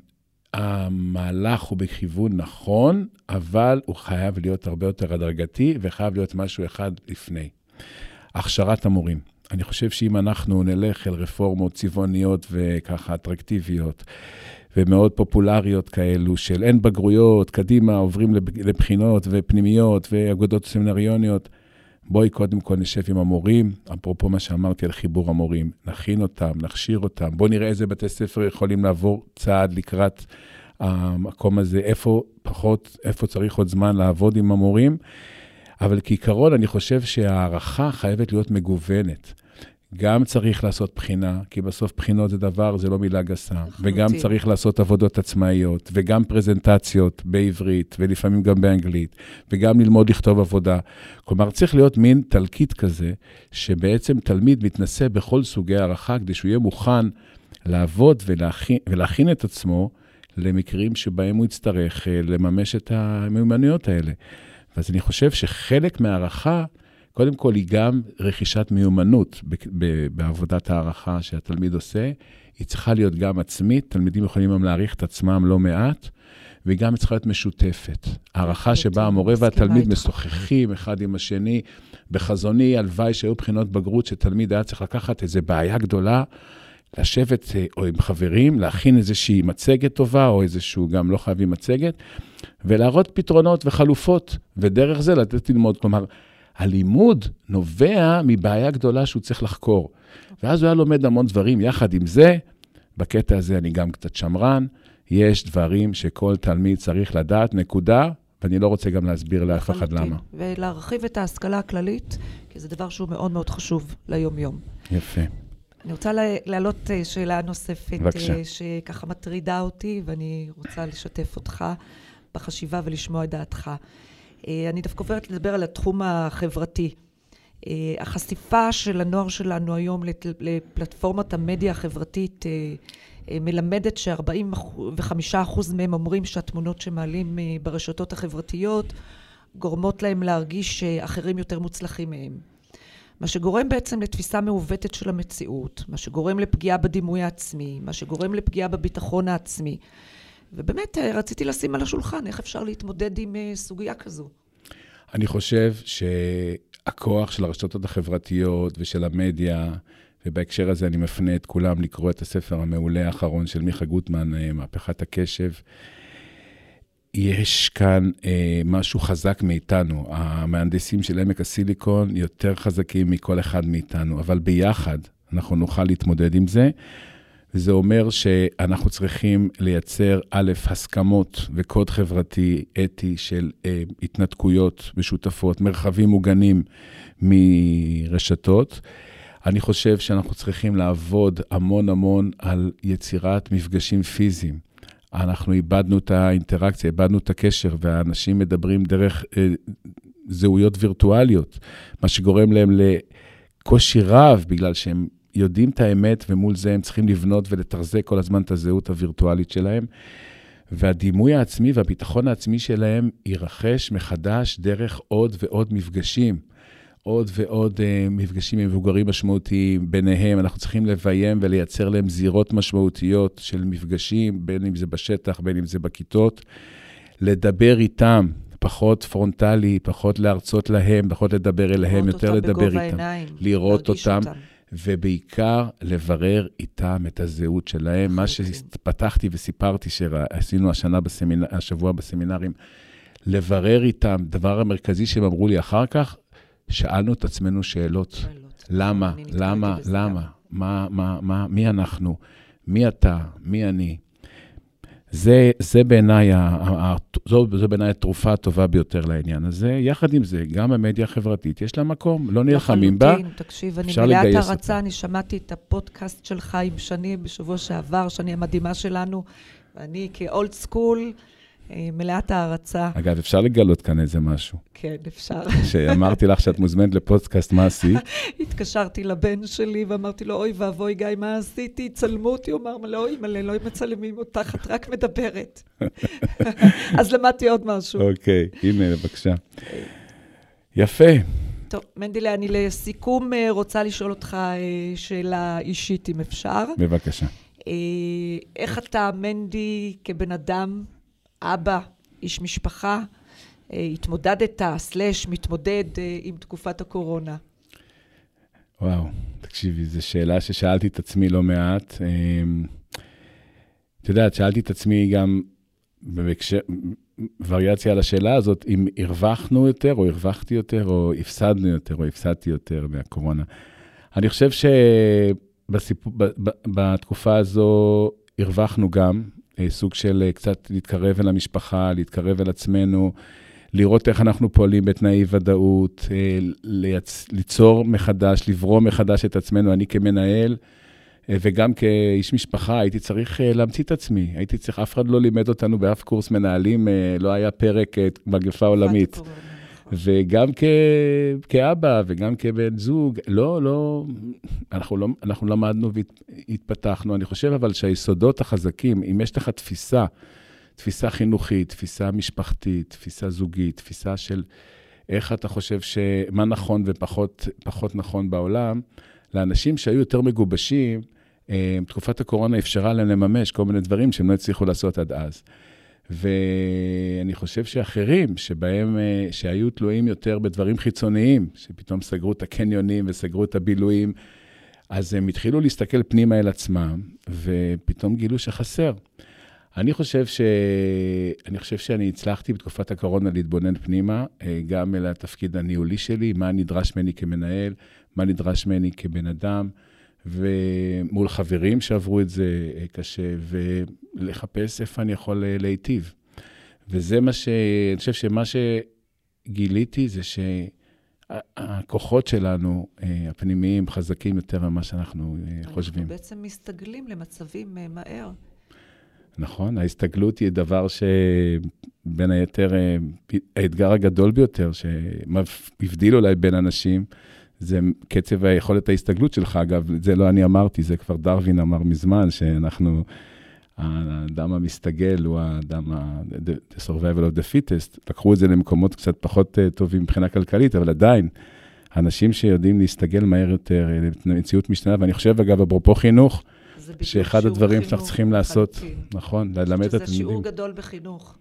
המהלך 0.54 1.62
הוא 1.62 1.78
בכיוון 1.78 2.36
נכון, 2.36 3.06
אבל 3.28 3.80
הוא 3.86 3.96
חייב 3.96 4.38
להיות 4.38 4.66
הרבה 4.66 4.86
יותר 4.86 5.14
הדרגתי 5.14 5.74
וחייב 5.80 6.14
להיות 6.14 6.34
משהו 6.34 6.64
אחד 6.64 6.92
לפני. 7.08 7.48
הכשרת 8.34 8.86
המורים. 8.86 9.20
אני 9.50 9.64
חושב 9.64 9.90
שאם 9.90 10.16
אנחנו 10.16 10.62
נלך 10.62 11.06
אל 11.06 11.12
רפורמות 11.12 11.72
צבעוניות 11.72 12.46
וככה 12.50 13.14
אטרקטיביות, 13.14 14.04
ומאוד 14.76 15.12
פופולריות 15.12 15.88
כאלו, 15.88 16.36
של 16.36 16.64
אין 16.64 16.82
בגרויות, 16.82 17.50
קדימה, 17.50 17.96
עוברים 17.96 18.34
לבחינות 18.56 19.26
ופנימיות 19.30 20.08
ואגודות 20.12 20.66
סמינריוניות. 20.66 21.48
בואי 22.08 22.30
קודם 22.30 22.60
כל 22.60 22.76
נשב 22.76 23.02
עם 23.08 23.16
המורים, 23.16 23.72
אפרופו 23.94 24.28
מה 24.28 24.38
שאמרתי 24.38 24.86
על 24.86 24.92
חיבור 24.92 25.30
המורים, 25.30 25.70
נכין 25.86 26.22
אותם, 26.22 26.52
נכשיר 26.62 26.98
אותם, 26.98 27.28
בואו 27.36 27.50
נראה 27.50 27.68
איזה 27.68 27.86
בתי 27.86 28.08
ספר 28.08 28.44
יכולים 28.44 28.84
לעבור 28.84 29.24
צעד 29.36 29.72
לקראת 29.72 30.24
המקום 30.80 31.58
הזה, 31.58 31.78
איפה 31.78 32.22
פחות, 32.42 32.96
איפה 33.04 33.26
צריך 33.26 33.54
עוד 33.54 33.68
זמן 33.68 33.96
לעבוד 33.96 34.36
עם 34.36 34.52
המורים. 34.52 34.96
אבל 35.80 36.00
כעיקרון, 36.04 36.52
אני 36.52 36.66
חושב 36.66 37.00
שההערכה 37.00 37.92
חייבת 37.92 38.32
להיות 38.32 38.50
מגוונת. 38.50 39.34
גם 39.94 40.24
צריך 40.24 40.64
לעשות 40.64 40.92
בחינה, 40.96 41.40
כי 41.50 41.62
בסוף 41.62 41.92
בחינות 41.96 42.30
זה 42.30 42.38
דבר, 42.38 42.76
זה 42.76 42.88
לא 42.88 42.98
מילה 42.98 43.22
גסה. 43.22 43.54
וגם 43.80 44.08
צריך 44.16 44.46
לעשות 44.48 44.80
עבודות 44.80 45.18
עצמאיות, 45.18 45.90
וגם 45.92 46.24
פרזנטציות 46.24 47.22
בעברית, 47.24 47.96
ולפעמים 47.98 48.42
גם 48.42 48.60
באנגלית, 48.60 49.16
וגם 49.52 49.80
ללמוד 49.80 50.10
לכתוב 50.10 50.40
עבודה. 50.40 50.78
כלומר, 51.24 51.50
צריך 51.50 51.74
להיות 51.74 51.98
מין 51.98 52.22
תלקיט 52.28 52.72
כזה, 52.72 53.12
שבעצם 53.52 54.20
תלמיד 54.20 54.64
מתנסה 54.64 55.08
בכל 55.08 55.42
סוגי 55.44 55.76
הערכה, 55.76 56.18
כדי 56.18 56.34
שהוא 56.34 56.48
יהיה 56.48 56.58
מוכן 56.58 57.06
לעבוד 57.66 58.22
ולהכין, 58.26 58.78
ולהכין 58.88 59.30
את 59.30 59.44
עצמו 59.44 59.90
למקרים 60.36 60.94
שבהם 60.94 61.36
הוא 61.36 61.44
יצטרך 61.44 62.08
אה, 62.08 62.20
לממש 62.22 62.76
את 62.76 62.92
המיומנויות 62.94 63.88
האלה. 63.88 64.12
אז 64.76 64.90
אני 64.90 65.00
חושב 65.00 65.30
שחלק 65.30 66.00
מהערכה, 66.00 66.64
קודם 67.16 67.34
כל, 67.34 67.54
היא 67.54 67.66
גם 67.70 68.00
רכישת 68.20 68.66
מיומנות 68.70 69.42
בעבודת 70.10 70.70
הערכה 70.70 71.22
שהתלמיד 71.22 71.74
עושה. 71.74 72.12
היא 72.58 72.66
צריכה 72.66 72.94
להיות 72.94 73.14
גם 73.14 73.38
עצמית, 73.38 73.84
תלמידים 73.88 74.24
יכולים 74.24 74.50
גם 74.52 74.64
להעריך 74.64 74.94
את 74.94 75.02
עצמם 75.02 75.46
לא 75.46 75.58
מעט, 75.58 76.08
והיא 76.66 76.78
גם 76.78 76.96
צריכה 76.96 77.14
להיות 77.14 77.26
משותפת. 77.26 78.06
הערכה 78.34 78.76
שבה 78.76 79.06
המורה 79.06 79.34
והתלמיד 79.38 79.88
משוחחים 79.88 80.72
אחד 80.72 81.00
עם 81.00 81.14
השני. 81.14 81.60
בחזוני, 82.10 82.76
הלוואי 82.76 83.14
שהיו 83.14 83.34
בחינות 83.34 83.72
בגרות 83.72 84.06
שתלמיד 84.06 84.52
היה 84.52 84.64
צריך 84.64 84.82
לקחת 84.82 85.22
איזו 85.22 85.40
בעיה 85.46 85.78
גדולה, 85.78 86.24
לשבת 86.98 87.52
אה, 87.54 87.66
או 87.76 87.86
עם 87.86 87.98
חברים, 87.98 88.60
להכין 88.60 88.96
איזושהי 88.96 89.42
מצגת 89.42 89.94
טובה, 89.94 90.26
או 90.26 90.42
איזשהו, 90.42 90.88
גם 90.88 91.10
לא 91.10 91.16
חייבים 91.16 91.50
מצגת, 91.50 91.94
ולהראות 92.64 93.10
פתרונות 93.14 93.66
וחלופות, 93.66 94.36
ודרך 94.56 95.00
זה 95.00 95.14
לתת 95.14 95.50
ללמוד. 95.50 95.76
כלומר, 95.76 96.04
הלימוד 96.58 97.24
נובע 97.48 98.20
מבעיה 98.24 98.70
גדולה 98.70 99.06
שהוא 99.06 99.22
צריך 99.22 99.42
לחקור. 99.42 99.90
ואז 100.42 100.62
הוא 100.62 100.66
היה 100.66 100.74
לומד 100.74 101.04
המון 101.04 101.26
דברים. 101.26 101.60
יחד 101.60 101.94
עם 101.94 102.06
זה, 102.06 102.36
בקטע 102.96 103.36
הזה 103.36 103.58
אני 103.58 103.70
גם 103.70 103.90
קצת 103.90 104.16
שמרן, 104.16 104.66
יש 105.10 105.44
דברים 105.44 105.94
שכל 105.94 106.36
תלמיד 106.36 106.78
צריך 106.78 107.14
לדעת, 107.14 107.54
נקודה, 107.54 108.08
ואני 108.42 108.58
לא 108.58 108.68
רוצה 108.68 108.90
גם 108.90 109.04
להסביר 109.04 109.44
לאף 109.44 109.70
אחד 109.70 109.92
למה. 109.92 110.16
ולהרחיב 110.34 111.04
את 111.04 111.16
ההשכלה 111.16 111.58
הכללית, 111.58 112.18
כי 112.50 112.60
זה 112.60 112.68
דבר 112.68 112.88
שהוא 112.88 113.08
מאוד 113.08 113.30
מאוד 113.30 113.50
חשוב 113.50 113.94
ליום-יום. 114.08 114.60
יפה. 114.90 115.20
אני 115.84 115.92
רוצה 115.92 116.10
להעלות 116.46 116.90
אה, 116.90 117.04
שאלה 117.04 117.42
נוספת, 117.42 118.00
בבקשה. 118.00 118.34
אה, 118.34 118.44
שככה 118.44 119.06
מטרידה 119.06 119.60
אותי, 119.60 120.02
ואני 120.04 120.48
רוצה 120.56 120.86
לשתף 120.86 121.36
אותך 121.36 121.64
בחשיבה 122.34 122.80
ולשמוע 122.84 123.24
את 123.24 123.30
דעתך. 123.30 123.70
אה, 124.48 124.70
אני 124.70 124.80
דווקא 124.80 125.00
עוברת 125.00 125.30
לדבר 125.30 125.54
על 125.54 125.62
התחום 125.62 126.02
החברתי. 126.02 126.94
אה, 127.66 127.94
החשיפה 127.98 128.72
של 128.72 129.00
הנוער 129.00 129.28
שלנו 129.28 129.74
היום 129.74 130.02
לפלטפורמת 130.40 131.34
המדיה 131.34 131.70
החברתית 131.70 132.44
אה, 132.46 133.38
מלמדת 133.40 133.96
ש-45% 133.96 135.60
מהם 135.74 135.92
אומרים 135.92 136.24
שהתמונות 136.24 136.80
שמעלים 136.80 137.38
ברשתות 137.62 138.12
החברתיות 138.12 138.92
גורמות 139.58 140.02
להם 140.02 140.22
להרגיש 140.22 140.80
שאחרים 140.80 141.38
יותר 141.38 141.58
מוצלחים 141.58 142.10
מהם. 142.10 142.38
מה 143.20 143.26
שגורם 143.26 143.68
בעצם 143.68 144.02
לתפיסה 144.02 144.40
מעוותת 144.40 144.94
של 144.94 145.08
המציאות, 145.08 145.84
מה 145.88 145.96
שגורם 145.96 146.38
לפגיעה 146.38 146.76
בדימוי 146.76 147.22
העצמי, 147.22 147.80
מה 147.82 147.92
שגורם 147.92 148.34
לפגיעה 148.34 148.68
בביטחון 148.68 149.28
העצמי. 149.28 149.76
ובאמת 150.52 150.98
אה, 150.98 151.18
רציתי 151.18 151.44
לשים 151.44 151.74
על 151.74 151.82
השולחן 151.82 152.26
איך 152.26 152.40
אפשר 152.40 152.64
להתמודד 152.64 153.18
עם 153.18 153.36
אה, 153.36 153.52
סוגיה 153.54 153.94
כזו. 153.94 154.28
אני 155.14 155.26
חושב 155.26 155.74
שהכוח 155.84 157.30
של 157.30 157.44
הרשתות 157.44 157.84
החברתיות 157.84 158.74
ושל 158.78 159.04
המדיה, 159.04 159.72
ובהקשר 160.26 160.70
הזה 160.70 160.86
אני 160.86 160.96
מפנה 160.96 161.36
את 161.36 161.46
כולם 161.46 161.80
לקרוא 161.80 162.10
את 162.10 162.22
הספר 162.22 162.60
המעולה 162.60 163.06
האחרון 163.06 163.46
של 163.46 163.62
מיכה 163.62 163.84
גוטמן, 163.84 164.34
אה, 164.34 164.52
מהפכת 164.52 165.02
הקשב. 165.02 165.50
יש 167.14 167.68
כאן 167.68 168.10
אה, 168.24 168.62
משהו 168.64 169.00
חזק 169.00 169.42
מאיתנו. 169.42 170.06
המהנדסים 170.10 171.02
של 171.02 171.18
עמק 171.18 171.40
הסיליקון 171.40 172.16
יותר 172.16 172.54
חזקים 172.54 173.10
מכל 173.10 173.40
אחד 173.40 173.66
מאיתנו, 173.66 174.20
אבל 174.20 174.38
ביחד 174.38 174.98
אנחנו 175.32 175.56
נוכל 175.56 175.84
להתמודד 175.84 176.34
עם 176.34 176.46
זה. 176.46 176.70
וזה 177.56 177.72
אומר 177.72 178.10
שאנחנו 178.10 178.90
צריכים 178.90 179.48
לייצר, 179.60 180.20
א', 180.30 180.52
הסכמות 180.66 181.46
וקוד 181.54 181.90
חברתי 181.90 182.64
אתי 182.84 183.16
של 183.16 183.50
אה, 183.66 183.82
התנתקויות 184.02 184.90
משותפות, 184.96 185.60
מרחבים 185.60 186.08
מוגנים 186.08 186.62
מרשתות. 187.22 188.80
אני 189.46 189.60
חושב 189.60 189.98
שאנחנו 189.98 190.34
צריכים 190.34 190.76
לעבוד 190.76 191.40
המון 191.50 191.88
המון 191.88 192.30
על 192.38 192.72
יצירת 192.82 193.52
מפגשים 193.52 194.02
פיזיים. 194.02 194.58
אנחנו 195.14 195.52
איבדנו 195.52 195.98
את 195.98 196.10
האינטראקציה, 196.10 196.90
איבדנו 196.90 197.18
את 197.18 197.30
הקשר, 197.30 197.76
והאנשים 197.80 198.38
מדברים 198.38 198.84
דרך 198.84 199.24
אה, 199.36 199.48
זהויות 200.28 200.76
וירטואליות, 200.80 201.58
מה 202.02 202.08
שגורם 202.08 202.52
להם 202.52 202.70
לקושי 202.70 204.00
רב, 204.00 204.44
בגלל 204.48 204.74
שהם 204.74 205.06
יודעים 205.36 205.70
את 205.70 205.80
האמת, 205.80 206.24
ומול 206.28 206.56
זה 206.56 206.74
הם 206.74 206.80
צריכים 206.80 207.08
לבנות 207.08 207.52
ולתחזק 207.52 208.04
כל 208.04 208.18
הזמן 208.18 208.42
את 208.42 208.50
הזהות 208.50 208.88
הווירטואלית 208.88 209.50
שלהם. 209.50 209.86
והדימוי 210.72 211.34
העצמי 211.34 211.72
והביטחון 211.72 212.28
העצמי 212.28 212.58
שלהם 212.58 213.10
יירכש 213.26 213.92
מחדש 213.92 214.60
דרך 214.60 215.00
עוד 215.08 215.36
ועוד 215.42 215.74
מפגשים. 215.74 216.38
עוד 217.02 217.30
ועוד 217.34 217.80
uh, 217.80 218.10
מפגשים 218.10 218.58
עם 218.58 218.66
מבוגרים 218.66 219.06
משמעותיים, 219.06 219.90
ביניהם 219.90 220.38
אנחנו 220.38 220.58
צריכים 220.58 220.86
לביים 220.86 221.38
ולייצר 221.42 221.88
להם 221.88 222.08
זירות 222.08 222.52
משמעותיות 222.52 223.40
של 223.44 223.64
מפגשים, 223.64 224.46
בין 224.46 224.66
אם 224.66 224.76
זה 224.76 224.86
בשטח, 224.86 225.40
בין 225.40 225.56
אם 225.56 225.66
זה 225.66 225.78
בכיתות, 225.78 226.44
לדבר 227.20 227.78
איתם, 227.78 228.26
פחות 228.58 229.04
פרונטלי, 229.04 229.78
פחות 229.82 230.18
להרצות 230.18 230.70
להם, 230.70 231.08
פחות 231.08 231.32
לדבר 231.32 231.74
אליהם, 231.74 232.06
יותר 232.06 232.32
לדבר 232.32 232.66
איתם. 232.66 232.78
העיניים, 232.78 233.28
לראות 233.40 233.88
אותם, 233.88 234.20
אותם, 234.26 234.38
ובעיקר 234.72 235.68
לברר 235.82 236.46
איתם 236.60 237.04
את 237.06 237.20
הזהות 237.20 237.68
שלהם. 237.68 238.16
מה 238.16 238.26
שפתחתי 238.26 239.28
וסיפרתי 239.32 239.90
שעשינו 239.90 240.70
השנה 240.70 241.00
בסמינ... 241.00 241.42
השבוע 241.50 241.92
בסמינרים, 241.92 242.52
לברר 243.26 243.82
איתם, 243.82 244.16
דבר 244.20 244.60
המרכזי 244.60 245.06
שהם 245.06 245.24
אמרו 245.24 245.48
לי 245.48 245.58
אחר 245.58 245.86
כך, 245.86 246.16
שאלנו 246.68 247.12
את 247.12 247.24
עצמנו 247.24 247.62
שאלות. 247.62 248.12
שאלות. 248.12 248.64
למה? 248.70 249.14
למה? 249.32 249.78
למה? 249.84 250.26
מה, 250.50 250.88
מה, 250.90 251.20
מה, 251.22 251.46
מי 251.48 251.68
אנחנו? 251.68 252.16
מי 252.66 252.88
אתה? 252.88 253.18
מי 253.40 253.68
אני? 253.68 253.96
זה, 255.16 255.50
זה 255.58 255.84
בעיניי, 255.84 256.30
זו, 257.28 257.46
זו 257.52 257.68
בעיניי 257.68 257.90
התרופה 257.90 258.32
הטובה 258.32 258.66
ביותר 258.66 259.00
לעניין 259.00 259.44
הזה. 259.44 259.72
יחד 259.72 260.14
עם 260.14 260.24
זה, 260.24 260.44
גם 260.52 260.72
המדיה 260.72 261.04
החברתית, 261.04 261.62
יש 261.62 261.78
לה 261.78 261.84
מקום, 261.84 262.28
לא 262.30 262.44
נלחמים 262.44 262.98
בה, 262.98 263.12
לחלוטין, 263.12 263.32
תקשיב, 263.36 263.78
אני 263.78 263.92
מלאת 263.98 264.34
הערצה, 264.34 264.78
אני 264.78 264.90
שמעתי 264.90 265.36
את 265.36 265.52
הפודקאסט 265.52 266.24
שלך 266.24 266.58
עם 266.64 266.78
שני 266.78 267.16
בשבוע 267.16 267.58
שעבר, 267.58 268.08
שני 268.08 268.32
המדהימה 268.32 268.74
שלנו, 268.74 269.24
ואני 269.76 270.08
כאולד 270.12 270.52
סקול, 270.52 271.12
מלאת 271.70 272.30
הערצה. 272.30 272.90
אגב, 272.94 273.18
אפשר 273.18 273.40
לגלות 273.40 273.82
כאן 273.82 274.00
איזה 274.00 274.20
משהו. 274.20 274.58
כן, 274.74 274.96
אפשר. 275.06 275.42
שאמרתי 275.64 276.26
לך 276.26 276.40
שאת 276.40 276.58
מוזמנת 276.58 276.94
לפודקאסט, 276.94 277.52
מה 277.52 277.66
עשית? 277.66 277.98
התקשרתי 278.40 279.04
לבן 279.04 279.46
שלי 279.46 279.84
ואמרתי 279.88 280.24
לו, 280.24 280.34
אוי 280.34 280.52
ואבוי, 280.56 280.94
גיא, 280.94 281.06
מה 281.18 281.36
עשיתי? 281.36 281.88
צלמו 281.88 282.28
אותי. 282.28 282.50
הוא 282.50 282.60
אמר, 282.60 282.76
לא, 282.76 283.06
אימא'לה, 283.06 283.42
לא 283.42 283.52
מצלמים 283.66 284.18
אותך, 284.18 284.54
את 284.54 284.66
רק 284.66 284.88
מדברת. 284.88 285.62
אז 286.98 287.12
למדתי 287.12 287.48
עוד 287.48 287.66
משהו. 287.66 288.10
אוקיי, 288.10 288.48
הנה, 288.62 288.90
בבקשה. 288.90 289.34
יפה. 290.76 291.04
טוב, 291.68 291.80
מנדילה, 291.96 292.34
אני 292.34 292.48
לסיכום 292.48 293.32
אה, 293.32 293.46
רוצה 293.50 293.82
לשאול 293.82 294.10
אותך 294.10 294.34
אה, 294.40 294.56
שאלה 294.96 295.58
אישית, 295.58 296.08
אם 296.08 296.20
אפשר. 296.20 296.64
בבקשה. 296.78 297.26
איך 298.56 298.78
אתה, 298.78 299.10
מנדי, 299.14 299.96
כבן 300.04 300.32
אדם, 300.32 300.84
אבא, 301.42 301.80
איש 302.22 302.40
משפחה, 302.40 303.02
אה, 303.72 303.80
התמודדת, 303.80 304.62
סלאש, 304.76 305.28
מתמודד 305.28 305.84
אה, 305.98 306.18
עם 306.22 306.36
תקופת 306.36 306.80
הקורונה? 306.80 307.36
וואו, 308.80 309.04
תקשיבי, 309.40 309.84
זו 309.84 310.06
שאלה 310.06 310.40
ששאלתי 310.40 310.86
את 310.86 310.98
עצמי 310.98 311.28
לא 311.28 311.42
מעט. 311.42 311.98
אמ, 312.00 312.64
את 314.02 314.08
יודעת, 314.08 314.34
שאלתי 314.34 314.60
את 314.60 314.70
עצמי 314.70 315.08
גם 315.08 315.42
בהקשר, 316.02 316.58
וריאציה 317.46 317.92
על 317.92 317.98
השאלה 317.98 318.34
הזאת, 318.34 318.64
אם 318.68 318.86
הרווחנו 318.98 319.66
יותר, 319.66 319.94
או 319.94 320.06
הרווחתי 320.06 320.54
יותר, 320.54 320.84
או 320.86 321.12
הפסדנו 321.20 321.68
יותר, 321.68 321.96
או 321.96 322.04
הפסדתי 322.04 322.50
יותר 322.50 322.86
מהקורונה. 322.90 323.42
אני 324.16 324.28
חושב 324.28 324.50
שבתקופה 325.70 327.36
הזו 327.36 328.10
הרווחנו 328.38 328.90
גם, 328.90 329.22
אה, 329.22 329.28
סוג 329.68 329.94
של 329.94 330.22
אה, 330.26 330.32
קצת 330.32 330.66
להתקרב 330.70 331.20
אל 331.20 331.28
המשפחה, 331.28 331.92
להתקרב 331.92 332.40
אל 332.40 332.50
עצמנו, 332.50 333.12
לראות 333.74 334.08
איך 334.08 334.20
אנחנו 334.20 334.52
פועלים 334.52 334.84
בתנאי 334.84 335.24
ודאות, 335.28 336.08
אה, 336.10 336.38
ליצ... 336.64 337.26
ליצור 337.32 337.84
מחדש, 337.84 338.48
לברוא 338.48 338.80
מחדש 338.80 339.24
את 339.24 339.36
עצמנו. 339.36 339.72
אני 339.72 339.86
כמנהל 339.86 340.56
וגם 341.28 341.74
כאיש 341.74 342.32
משפחה 342.32 342.80
הייתי 342.80 342.98
צריך 342.98 343.40
להמציא 343.44 343.84
את 343.84 343.92
עצמי. 343.92 344.32
הייתי 344.34 344.58
צריך, 344.58 344.78
אף 344.78 344.94
אחד 344.94 345.08
לא 345.08 345.20
לימד 345.20 345.48
אותנו 345.48 345.78
באף 345.78 346.02
קורס 346.02 346.30
מנהלים, 346.30 346.88
לא 347.20 347.28
היה 347.28 347.50
פרק 347.50 347.96
מגפה 348.26 348.66
עולמית. 348.66 349.20
וגם 349.92 350.48
כ, 350.56 350.64
כאבא 351.48 352.02
וגם 352.06 352.36
כבן 352.36 352.78
זוג, 352.78 353.18
לא, 353.28 353.62
לא, 353.62 354.04
אנחנו, 354.72 354.96
לא, 354.96 355.08
אנחנו 355.22 355.46
למדנו 355.46 355.90
והתפתחנו. 355.92 357.14
אני 357.14 357.24
חושב 357.24 357.52
אבל 357.52 357.72
שהיסודות 357.72 358.40
החזקים, 358.40 359.02
אם 359.02 359.20
יש 359.20 359.36
לך 359.36 359.48
תפיסה, 359.48 360.06
תפיסה 360.74 361.10
חינוכית, 361.10 361.68
תפיסה 361.68 362.10
משפחתית, 362.10 362.90
תפיסה 362.90 363.30
זוגית, 363.30 363.76
תפיסה 363.76 364.16
של 364.16 364.42
איך 365.08 365.32
אתה 365.32 365.48
חושב 365.48 365.80
שמה 365.80 366.44
נכון 366.44 366.82
ופחות 366.86 367.94
נכון 367.94 368.30
בעולם, 368.30 368.80
לאנשים 369.34 369.76
שהיו 369.76 369.98
יותר 369.98 370.20
מגובשים, 370.20 371.00
אה, 371.50 371.78
תקופת 371.86 372.20
הקורונה 372.20 372.58
אפשרה 372.58 372.92
להם 372.92 373.08
לממש 373.08 373.52
כל 373.52 373.64
מיני 373.64 373.80
דברים 373.80 374.12
שהם 374.12 374.28
לא 374.28 374.34
הצליחו 374.34 374.64
לעשות 374.64 374.98
עד 374.98 375.12
אז. 375.12 375.42
ואני 376.10 377.34
חושב 377.34 377.64
שאחרים, 377.64 378.36
שבהם, 378.36 378.98
אה, 378.98 379.28
שהיו 379.30 379.70
תלויים 379.70 380.08
יותר 380.08 380.38
בדברים 380.38 380.78
חיצוניים, 380.78 381.48
שפתאום 381.54 382.02
סגרו 382.02 382.32
את 382.32 382.42
הקניונים 382.42 383.04
וסגרו 383.08 383.44
את 383.44 383.54
הבילויים, 383.54 384.12
אז 384.90 385.14
הם 385.14 385.28
התחילו 385.28 385.60
להסתכל 385.60 386.02
פנימה 386.02 386.38
אל 386.38 386.48
עצמם, 386.48 387.00
ופתאום 387.30 388.16
גילו 388.16 388.38
שחסר. 388.38 388.92
אני 389.76 389.92
חושב, 389.92 390.26
ש... 390.26 390.40
אני 391.48 391.58
חושב 391.58 391.78
שאני 391.78 392.08
הצלחתי 392.08 392.52
בתקופת 392.52 392.90
הקורונה 392.90 393.30
להתבונן 393.30 393.74
פנימה, 393.74 394.24
אה, 394.42 394.60
גם 394.66 394.94
אל 394.94 395.06
התפקיד 395.06 395.56
הניהולי 395.56 395.98
שלי, 395.98 396.32
מה 396.32 396.52
נדרש 396.52 396.96
ממני 396.96 397.14
כמנהל, 397.14 397.74
מה 398.16 398.24
נדרש 398.24 398.66
ממני 398.66 398.90
כבן 398.92 399.26
אדם. 399.26 399.68
ומול 400.26 401.28
חברים 401.28 401.80
שעברו 401.80 402.20
את 402.20 402.28
זה 402.28 402.72
אה, 402.76 402.86
קשה, 402.92 403.34
ולחפש 403.38 404.80
איפה 404.80 405.02
אני 405.02 405.12
יכול 405.12 405.44
אה, 405.44 405.56
להיטיב. 405.60 406.14
וזה 406.88 407.20
מה 407.20 407.32
ש... 407.32 407.48
אני 407.48 407.98
חושב 407.98 408.12
שמה 408.12 408.42
שגיליתי 409.46 410.08
זה 410.08 410.20
שהכוחות 411.30 412.26
שלנו, 412.26 412.86
אה, 413.02 413.26
הפנימיים, 413.30 413.88
חזקים 413.88 414.36
יותר 414.36 414.60
ממה 414.60 414.82
שאנחנו 414.82 415.36
חושבים. 415.64 416.02
אנחנו 416.02 416.14
בעצם 416.14 416.42
מסתגלים 416.42 417.08
למצבים 417.08 417.78
מהר. 417.90 418.30
נכון, 419.38 419.78
ההסתגלות 419.78 420.38
היא 420.38 420.48
דבר 420.48 420.86
שבין 420.88 422.30
היתר, 422.30 422.70
האתגר 423.56 423.92
הגדול 423.92 424.30
ביותר, 424.30 424.70
שהבדיל 424.72 426.14
אולי 426.14 426.34
בין 426.34 426.54
אנשים, 426.54 427.04
זה 427.58 427.80
קצב 428.08 428.44
היכולת 428.44 428.88
ההסתגלות 428.88 429.32
שלך. 429.32 429.56
אגב, 429.56 429.90
זה 430.02 430.16
לא 430.16 430.28
אני 430.28 430.44
אמרתי, 430.44 430.82
זה 430.82 430.96
כבר 430.96 431.16
דרווין 431.16 431.58
אמר 431.60 431.78
מזמן, 431.78 432.30
שאנחנו, 432.30 433.04
האדם 433.76 434.52
המסתגל 434.52 435.24
הוא 435.24 435.38
האדם, 435.38 435.92
ה-the 435.92 436.80
survival 436.80 437.32
of 437.32 437.38
the 437.38 437.42
fittest. 437.52 437.98
לקחו 438.10 438.32
את 438.32 438.38
זה 438.38 438.48
למקומות 438.48 438.94
קצת 438.94 439.16
פחות 439.20 439.58
uh, 439.58 439.70
טובים 439.70 440.02
מבחינה 440.02 440.28
כלכלית, 440.28 440.74
אבל 440.74 440.88
עדיין, 440.88 441.28
אנשים 441.96 442.32
שיודעים 442.32 442.78
להסתגל 442.80 443.24
מהר 443.24 443.50
יותר 443.50 443.88
אה, 443.90 444.08
למציאות 444.26 444.70
משתנה, 444.70 444.96
ואני 445.00 445.12
חושב, 445.12 445.40
אגב, 445.40 445.60
אפרופו 445.60 445.94
חינוך, 445.94 446.42
שאחד 447.00 447.46
הדברים 447.46 447.82
שאנחנו 447.82 448.06
צריכים 448.06 448.32
לעשות, 448.32 448.80
נכון, 449.14 449.52
ללמד 449.56 449.86
את 449.86 449.94
התלמידים. 449.94 450.06
זה 450.06 450.14
שיעור 450.14 450.42
גדול 450.42 450.72
בחינוך. 450.72 451.36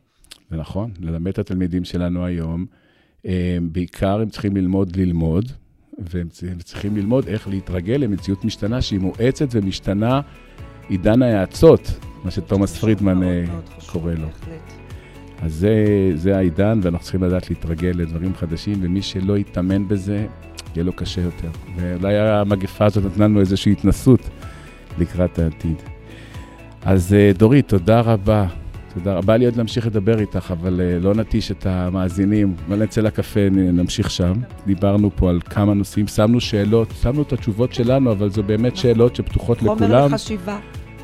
זה 0.49 0.57
נכון, 0.57 0.91
ללמד 0.99 1.27
את 1.27 1.39
התלמידים 1.39 1.83
שלנו 1.83 2.25
היום. 2.25 2.65
אה, 3.25 3.57
בעיקר 3.71 4.21
הם 4.21 4.29
צריכים 4.29 4.55
ללמוד 4.55 4.95
ללמוד, 4.95 5.51
והם 5.97 6.27
צריכים 6.63 6.97
ללמוד 6.97 7.27
איך 7.27 7.47
להתרגל 7.47 7.93
למציאות 7.93 8.45
משתנה 8.45 8.81
שהיא 8.81 8.99
מואצת 8.99 9.47
ומשתנה 9.51 10.21
עידן 10.89 11.21
ההאצות, 11.21 11.99
מה 12.23 12.31
שתומאס 12.31 12.77
פרידמן 12.77 13.23
אה, 13.23 13.45
קורא 13.85 14.13
לו. 14.13 14.27
אז 15.41 15.53
זה, 15.53 15.75
זה 16.15 16.37
העידן, 16.37 16.79
ואנחנו 16.83 17.03
צריכים 17.03 17.23
לדעת 17.23 17.49
להתרגל 17.49 17.91
לדברים 17.95 18.35
חדשים, 18.35 18.79
ומי 18.81 19.01
שלא 19.01 19.37
יתאמן 19.37 19.87
בזה, 19.87 20.27
יהיה 20.75 20.83
לו 20.83 20.93
קשה 20.93 21.21
יותר. 21.21 21.49
ואולי 21.75 22.19
המגפה 22.19 22.85
הזאת 22.85 23.05
נתנה 23.05 23.25
לנו 23.25 23.39
איזושהי 23.39 23.71
התנסות 23.71 24.19
לקראת 24.97 25.39
העתיד. 25.39 25.77
אז 26.81 27.13
אה, 27.13 27.31
דורית, 27.37 27.67
תודה 27.67 28.01
רבה. 28.01 28.47
תודה 28.95 29.13
רבה 29.13 29.37
לי 29.37 29.45
עוד 29.45 29.55
להמשיך 29.55 29.87
לדבר 29.87 30.19
איתך, 30.19 30.53
אבל 30.61 30.81
uh, 30.81 31.03
לא 31.03 31.15
נטיש 31.15 31.51
את 31.51 31.65
המאזינים. 31.65 32.55
בוא 32.67 32.75
נצא 32.75 33.01
לקפה, 33.01 33.39
נמשיך 33.51 34.11
שם. 34.11 34.33
דיברנו 34.65 35.11
פה 35.15 35.29
על 35.29 35.39
כמה 35.41 35.73
נושאים, 35.73 36.07
שמנו 36.07 36.41
שאלות, 36.41 36.93
שמנו 37.01 37.21
את 37.21 37.33
התשובות 37.33 37.73
שלנו, 37.73 38.11
אבל 38.11 38.29
זו 38.29 38.43
באמת. 38.43 38.75
שאלות 38.77 39.15
שפתוחות 39.15 39.57
לכולם. 39.61 39.77
חומר 39.77 40.07
לחשיבה. 40.07 40.57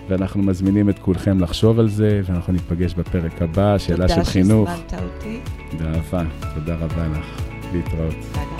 ואנחנו 0.09 0.43
מזמינים 0.43 0.89
את 0.89 0.99
כולכם 0.99 1.39
לחשוב 1.39 1.79
על 1.79 1.89
זה, 1.89 2.21
ואנחנו 2.25 2.53
ניפגש 2.53 2.93
בפרק 2.93 3.41
הבא, 3.41 3.77
שאלה 3.77 4.07
של 4.07 4.23
חינוך. 4.23 4.69
תודה 4.69 4.81
שהזמנת 4.89 5.13
אותי. 5.17 5.39
באהבה, 5.77 6.23
תודה 6.55 6.75
רבה 6.75 7.07
לך. 7.07 7.41
להתראות. 7.73 8.50